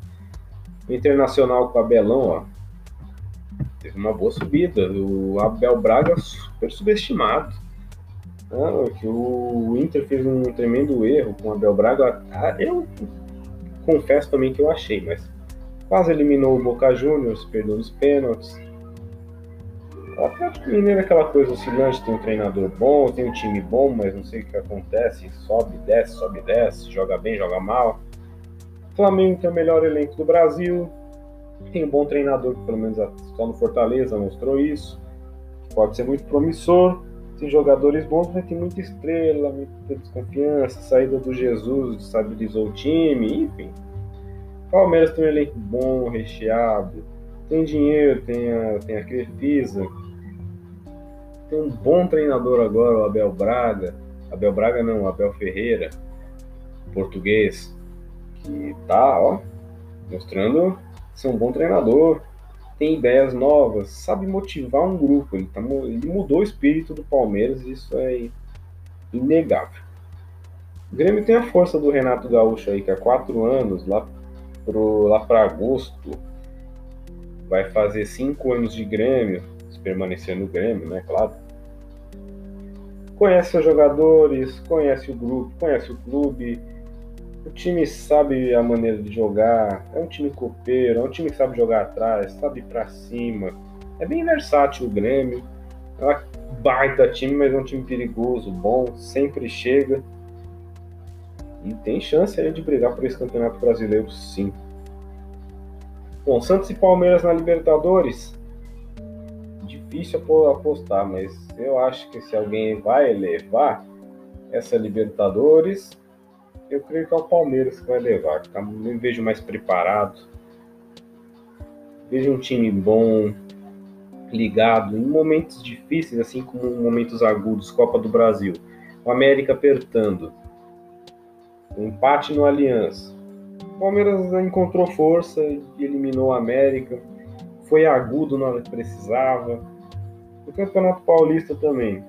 O 0.89 0.93
Internacional 0.93 1.71
com 1.71 1.79
o 1.79 1.83
Abelão, 1.83 2.21
ó, 2.21 2.45
teve 3.81 3.99
uma 3.99 4.13
boa 4.13 4.31
subida. 4.31 4.91
O 4.93 5.41
Abel 5.41 5.81
Braga 5.81 6.17
super 6.19 6.71
subestimado. 6.71 7.55
Ah, 8.53 8.91
que 9.01 9.07
o 9.07 9.77
Inter 9.79 10.07
fez 10.07 10.27
um 10.27 10.43
tremendo 10.53 11.07
erro 11.07 11.35
com 11.41 11.49
o 11.49 11.53
Abel 11.53 11.75
Braga. 11.75 12.23
Ah, 12.31 12.55
eu 12.59 12.87
confesso 13.85 14.31
também 14.31 14.53
que 14.53 14.61
eu 14.61 14.71
achei, 14.71 15.01
mas 15.01 15.29
Quase 15.89 16.11
eliminou 16.11 16.59
o 16.59 16.63
Boca 16.63 16.95
Juniors, 16.95 17.45
perdeu 17.47 17.77
os 17.77 17.91
pênaltis. 17.91 18.59
O 20.17 20.25
Atlético 20.25 20.69
Mineiro 20.69 21.01
é 21.01 21.03
aquela 21.03 21.25
coisa 21.27 21.53
oscilante, 21.53 22.05
tem 22.05 22.15
um 22.15 22.19
treinador 22.19 22.69
bom, 22.79 23.11
tem 23.11 23.29
um 23.29 23.33
time 23.33 23.61
bom, 23.61 23.89
mas 23.89 24.15
não 24.15 24.23
sei 24.25 24.41
o 24.41 24.45
que 24.47 24.57
acontece, 24.57 25.31
sobe, 25.47 25.77
desce, 25.79 26.13
sobe, 26.15 26.41
desce, 26.43 26.91
joga 26.91 27.17
bem, 27.17 27.37
joga 27.37 27.59
mal. 27.59 28.01
O 28.93 28.97
Flamengo 28.97 29.41
tem 29.41 29.49
o 29.49 29.55
melhor 29.55 29.85
elenco 29.85 30.15
do 30.17 30.25
Brasil, 30.25 30.89
tem 31.73 31.85
um 31.85 31.89
bom 31.89 32.05
treinador 32.05 32.55
que 32.55 32.65
pelo 32.67 32.79
menos 32.79 32.99
só 33.37 33.47
no 33.47 33.55
Fortaleza 33.55 34.19
mostrou 34.19 34.61
isso, 34.61 35.01
pode 35.75 35.97
ser 35.97 36.05
muito 36.05 36.25
promissor, 36.25 37.03
tem 37.39 37.49
jogadores 37.51 38.05
bons, 38.05 38.31
mas 38.33 38.45
tem 38.45 38.57
muita 38.57 38.81
estrela, 38.81 39.51
muita 39.51 39.73
desconfiança, 39.97 40.81
saída 40.83 41.19
do 41.19 41.33
Jesus 41.33 42.05
estabilizou 42.05 42.69
o 42.69 42.73
time, 42.73 43.45
enfim. 43.45 43.71
Palmeiras 44.73 45.13
tem 45.13 45.27
um 45.27 45.29
elenco 45.29 45.53
bom, 45.55 46.09
recheado, 46.09 47.05
tem 47.47 47.63
dinheiro, 47.63 48.23
tem 48.23 48.51
a, 48.51 48.79
tem 48.79 48.97
a 48.97 49.05
Crefisa, 49.05 49.87
tem 51.51 51.61
um 51.61 51.69
bom 51.69 52.07
treinador 52.07 52.65
agora, 52.65 53.01
o 53.01 53.05
Abel 53.05 53.31
Braga. 53.31 53.95
Abel 54.33 54.51
Braga 54.51 54.83
não, 54.83 55.07
Abel 55.07 55.35
Ferreira, 55.35 55.91
português, 56.95 57.77
que 58.43 58.75
tá, 58.89 59.21
ó, 59.21 59.41
mostrando 60.11 60.79
ser 61.15 61.29
um 61.29 61.37
bom 61.37 61.53
treinador, 61.53 62.23
tem 62.79 62.95
ideias 62.95 63.35
novas, 63.35 63.91
sabe 63.91 64.27
motivar 64.27 64.89
um 64.89 64.97
grupo. 64.97 65.37
Ele, 65.37 65.51
tá, 65.53 65.61
ele 65.61 66.07
mudou 66.07 66.39
o 66.39 66.43
espírito 66.43 66.95
do 66.95 67.05
Palmeiras, 67.05 67.61
isso 67.61 67.95
é 67.99 68.31
inegável. 69.13 69.83
O 70.91 70.97
Grêmio 70.97 71.27
tem 71.27 71.37
a 71.37 71.43
força 71.43 71.79
do 71.79 71.91
Renato 71.91 72.27
Gaúcho 72.31 72.71
aí, 72.71 72.81
que 72.81 72.91
há 72.91 72.97
quatro 72.97 73.45
anos, 73.45 73.87
lá 73.87 74.09
pro, 74.65 75.07
lá 75.09 75.21
para 75.21 75.45
agosto, 75.45 76.11
vai 77.49 77.71
fazer 77.71 78.07
cinco 78.07 78.53
anos 78.53 78.75
de 78.75 78.85
Grêmio, 78.85 79.43
se 79.71 79.79
permanecer 79.79 80.37
no 80.37 80.47
Grêmio, 80.47 80.89
né? 80.89 81.03
Claro. 81.07 81.33
Conhece 83.17 83.57
os 83.57 83.65
jogadores, 83.65 84.59
conhece 84.61 85.11
o 85.11 85.15
grupo, 85.15 85.53
conhece 85.61 85.93
o 85.93 85.97
clube. 85.99 86.59
O 87.45 87.51
time 87.51 87.87
sabe 87.87 88.55
a 88.55 88.63
maneira 88.63 89.03
de 89.03 89.13
jogar, 89.13 89.85
é 89.95 89.99
um 89.99 90.07
time 90.07 90.31
copeiro, 90.31 91.01
é 91.01 91.03
um 91.03 91.11
time 91.11 91.31
que 91.31 91.37
sabe 91.37 91.57
jogar 91.57 91.83
atrás, 91.83 92.33
sabe 92.33 92.61
ir 92.61 92.91
cima. 92.91 93.53
É 94.01 94.07
bem 94.07 94.25
versátil 94.25 94.87
o 94.87 94.91
Grêmio. 94.91 95.43
É 95.99 96.05
uma 96.05 96.23
baita 96.63 97.09
time, 97.09 97.35
mas 97.35 97.53
é 97.53 97.57
um 97.57 97.65
time 97.65 97.83
perigoso, 97.85 98.51
bom, 98.51 98.97
sempre 98.97 99.49
chega. 99.49 100.03
E 101.65 101.75
tem 101.75 102.01
chance 102.01 102.41
aí 102.41 102.51
de 102.53 102.61
brigar 102.61 102.95
por 102.95 103.05
esse 103.05 103.19
campeonato 103.19 103.59
brasileiro, 103.59 104.11
sim. 104.11 104.53
Bom, 106.25 106.41
Santos 106.41 106.71
e 106.71 106.75
Palmeiras 106.75 107.23
na 107.23 107.33
Libertadores. 107.33 108.35
Difícil 109.65 110.21
apostar, 110.51 111.07
mas 111.07 111.33
eu 111.59 111.79
acho 111.79 112.11
que 112.11 112.21
se 112.21 112.37
alguém 112.37 112.81
vai 112.81 113.13
levar 113.13 113.85
essa 114.51 114.77
Libertadores, 114.77 115.91
eu 116.71 116.81
creio 116.81 117.07
que 117.07 117.15
é 117.15 117.17
o 117.17 117.25
Palmeiras 117.25 117.81
que 117.81 117.87
vai 117.87 117.99
levar. 117.99 118.43
Tá? 118.43 118.63
Me 118.63 118.97
vejo 118.97 119.23
mais 119.23 119.41
preparado. 119.41 120.21
Vejo 122.11 122.33
um 122.33 122.39
time 122.39 122.71
bom, 122.71 123.33
ligado 124.33 124.97
em 124.97 125.05
momentos 125.05 125.63
difíceis, 125.63 126.21
assim 126.21 126.43
como 126.43 126.71
momentos 126.71 127.23
agudos, 127.23 127.71
Copa 127.71 127.99
do 127.99 128.09
Brasil. 128.09 128.55
O 129.05 129.11
América 129.11 129.53
apertando. 129.53 130.33
Empate 131.77 132.35
no 132.35 132.45
Aliança. 132.45 133.15
O 133.77 133.79
Palmeiras 133.79 134.33
encontrou 134.35 134.87
força 134.89 135.41
e 135.41 135.63
eliminou 135.79 136.29
o 136.29 136.33
América. 136.33 136.99
Foi 137.65 137.87
agudo 137.87 138.37
na 138.37 138.47
hora 138.47 138.63
que 138.63 138.71
precisava. 138.71 139.65
O 140.47 140.53
Campeonato 140.53 141.03
Paulista 141.03 141.55
também. 141.55 142.05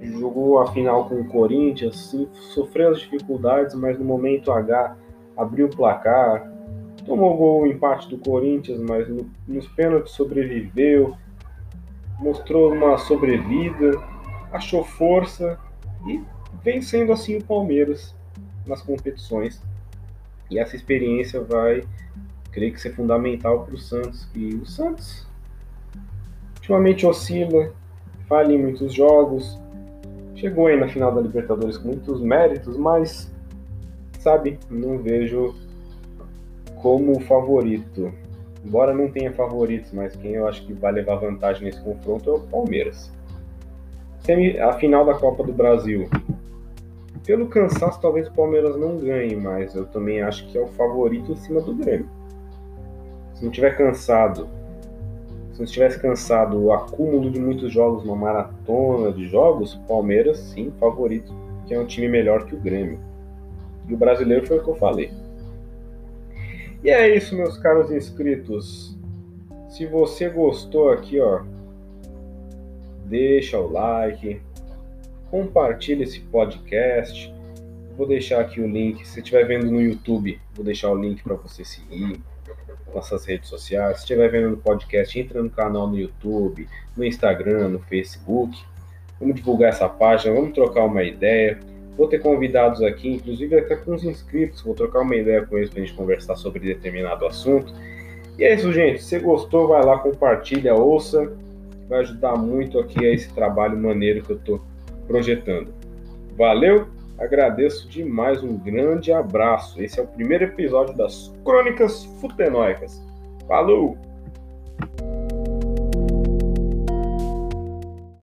Jogou 0.00 0.60
a 0.60 0.70
final 0.72 1.08
com 1.08 1.16
o 1.16 1.24
Corinthians, 1.24 2.14
sofreu 2.54 2.90
as 2.90 3.00
dificuldades, 3.00 3.74
mas 3.74 3.98
no 3.98 4.04
momento 4.04 4.52
H 4.52 4.96
abriu 5.36 5.66
o 5.66 5.76
placar, 5.76 6.52
tomou 7.04 7.36
gol 7.36 7.62
o 7.62 7.66
empate 7.66 8.08
do 8.08 8.18
Corinthians, 8.18 8.78
mas 8.80 9.08
no, 9.08 9.28
nos 9.46 9.66
pênaltis 9.68 10.12
sobreviveu, 10.12 11.14
mostrou 12.20 12.72
uma 12.72 12.96
sobrevida, 12.98 13.92
achou 14.52 14.84
força 14.84 15.58
e 16.06 16.22
vencendo 16.62 17.12
assim 17.12 17.38
o 17.38 17.44
Palmeiras 17.44 18.14
nas 18.68 18.82
competições. 18.82 19.60
E 20.50 20.58
essa 20.58 20.76
experiência 20.76 21.40
vai, 21.42 21.84
creio 22.50 22.72
que 22.72 22.80
ser 22.80 22.94
fundamental 22.94 23.64
para 23.64 23.74
o 23.74 23.78
Santos. 23.78 24.28
E 24.34 24.54
o 24.54 24.66
Santos 24.66 25.26
ultimamente 26.56 27.06
oscila, 27.06 27.72
falha 28.28 28.52
em 28.52 28.60
muitos 28.60 28.92
jogos, 28.92 29.58
chegou 30.34 30.66
aí 30.66 30.78
na 30.78 30.88
final 30.88 31.14
da 31.14 31.20
Libertadores 31.20 31.78
com 31.78 31.88
muitos 31.88 32.20
méritos, 32.20 32.76
mas 32.76 33.32
sabe, 34.18 34.58
não 34.70 34.98
vejo 34.98 35.54
como 36.76 37.18
favorito. 37.20 38.12
Embora 38.64 38.92
não 38.92 39.10
tenha 39.10 39.32
favoritos, 39.32 39.92
mas 39.92 40.14
quem 40.16 40.32
eu 40.32 40.46
acho 40.46 40.66
que 40.66 40.74
vai 40.74 40.92
levar 40.92 41.16
vantagem 41.16 41.64
nesse 41.64 41.80
confronto 41.80 42.28
é 42.28 42.32
o 42.34 42.40
Palmeiras. 42.40 43.10
A 44.60 44.72
final 44.74 45.06
da 45.06 45.14
Copa 45.14 45.42
do 45.42 45.52
Brasil. 45.52 46.08
Pelo 47.28 47.46
cansaço, 47.46 48.00
talvez 48.00 48.26
o 48.26 48.32
Palmeiras 48.32 48.74
não 48.74 48.96
ganhe, 48.96 49.36
mas 49.36 49.74
eu 49.74 49.84
também 49.84 50.22
acho 50.22 50.48
que 50.48 50.56
é 50.56 50.62
o 50.62 50.66
favorito 50.68 51.32
em 51.32 51.36
cima 51.36 51.60
do 51.60 51.74
Grêmio. 51.74 52.08
Se 53.34 53.44
não 53.44 53.50
tiver 53.50 53.76
cansado, 53.76 54.48
se 55.52 55.58
não 55.58 55.66
estivesse 55.66 56.00
cansado 56.00 56.58
o 56.58 56.72
acúmulo 56.72 57.30
de 57.30 57.38
muitos 57.38 57.70
jogos, 57.70 58.02
uma 58.02 58.16
maratona 58.16 59.12
de 59.12 59.28
jogos, 59.28 59.74
o 59.74 59.80
Palmeiras 59.80 60.38
sim, 60.38 60.72
favorito, 60.80 61.30
que 61.66 61.74
é 61.74 61.78
um 61.78 61.84
time 61.84 62.08
melhor 62.08 62.46
que 62.46 62.54
o 62.54 62.58
Grêmio. 62.58 62.98
E 63.86 63.92
o 63.92 63.98
brasileiro 63.98 64.46
foi 64.46 64.56
o 64.56 64.64
que 64.64 64.70
eu 64.70 64.76
falei. 64.76 65.10
E 66.82 66.88
é 66.88 67.14
isso, 67.14 67.36
meus 67.36 67.58
caros 67.58 67.90
inscritos. 67.90 68.96
Se 69.68 69.84
você 69.84 70.30
gostou 70.30 70.88
aqui, 70.92 71.20
ó, 71.20 71.42
deixa 73.04 73.58
o 73.58 73.70
like, 73.70 74.40
compartilha 75.30 76.04
esse 76.04 76.20
podcast. 76.20 77.32
Vou 77.96 78.06
deixar 78.06 78.40
aqui 78.40 78.60
o 78.60 78.66
link. 78.66 79.06
Se 79.06 79.20
estiver 79.20 79.44
vendo 79.44 79.70
no 79.70 79.80
YouTube, 79.80 80.40
vou 80.54 80.64
deixar 80.64 80.90
o 80.90 80.94
link 80.94 81.22
para 81.22 81.34
você 81.34 81.64
seguir 81.64 82.20
nossas 82.94 83.24
redes 83.24 83.48
sociais. 83.48 83.98
Se 83.98 84.02
estiver 84.02 84.28
vendo 84.30 84.50
no 84.50 84.56
podcast, 84.56 85.18
entra 85.18 85.42
no 85.42 85.50
canal 85.50 85.86
no 85.86 85.98
YouTube, 85.98 86.68
no 86.96 87.04
Instagram, 87.04 87.68
no 87.68 87.78
Facebook. 87.80 88.58
Vamos 89.20 89.34
divulgar 89.34 89.70
essa 89.70 89.88
página, 89.88 90.34
vamos 90.34 90.52
trocar 90.52 90.84
uma 90.84 91.02
ideia. 91.02 91.58
Vou 91.96 92.06
ter 92.06 92.20
convidados 92.20 92.80
aqui, 92.82 93.08
inclusive 93.14 93.58
até 93.58 93.74
com 93.74 93.92
os 93.92 94.04
inscritos, 94.04 94.62
vou 94.62 94.72
trocar 94.72 95.00
uma 95.00 95.16
ideia 95.16 95.44
com 95.44 95.58
eles 95.58 95.68
para 95.68 95.82
a 95.82 95.84
gente 95.84 95.96
conversar 95.96 96.36
sobre 96.36 96.60
determinado 96.60 97.26
assunto. 97.26 97.74
E 98.38 98.44
é 98.44 98.54
isso, 98.54 98.72
gente. 98.72 99.02
Se 99.02 99.18
gostou, 99.18 99.66
vai 99.66 99.84
lá, 99.84 99.98
compartilha, 99.98 100.74
ouça. 100.74 101.32
Vai 101.88 102.00
ajudar 102.00 102.36
muito 102.36 102.78
aqui 102.78 103.04
a 103.04 103.12
esse 103.12 103.32
trabalho 103.32 103.76
maneiro 103.76 104.22
que 104.22 104.30
eu 104.30 104.36
estou 104.36 104.60
projetando. 105.08 105.74
Valeu, 106.36 106.86
agradeço 107.18 107.88
demais, 107.88 108.44
um 108.44 108.56
grande 108.56 109.12
abraço. 109.12 109.82
Esse 109.82 109.98
é 109.98 110.02
o 110.04 110.06
primeiro 110.06 110.44
episódio 110.44 110.94
das 110.96 111.34
Crônicas 111.44 112.04
Futenóicas. 112.20 113.02
Falou! 113.48 113.98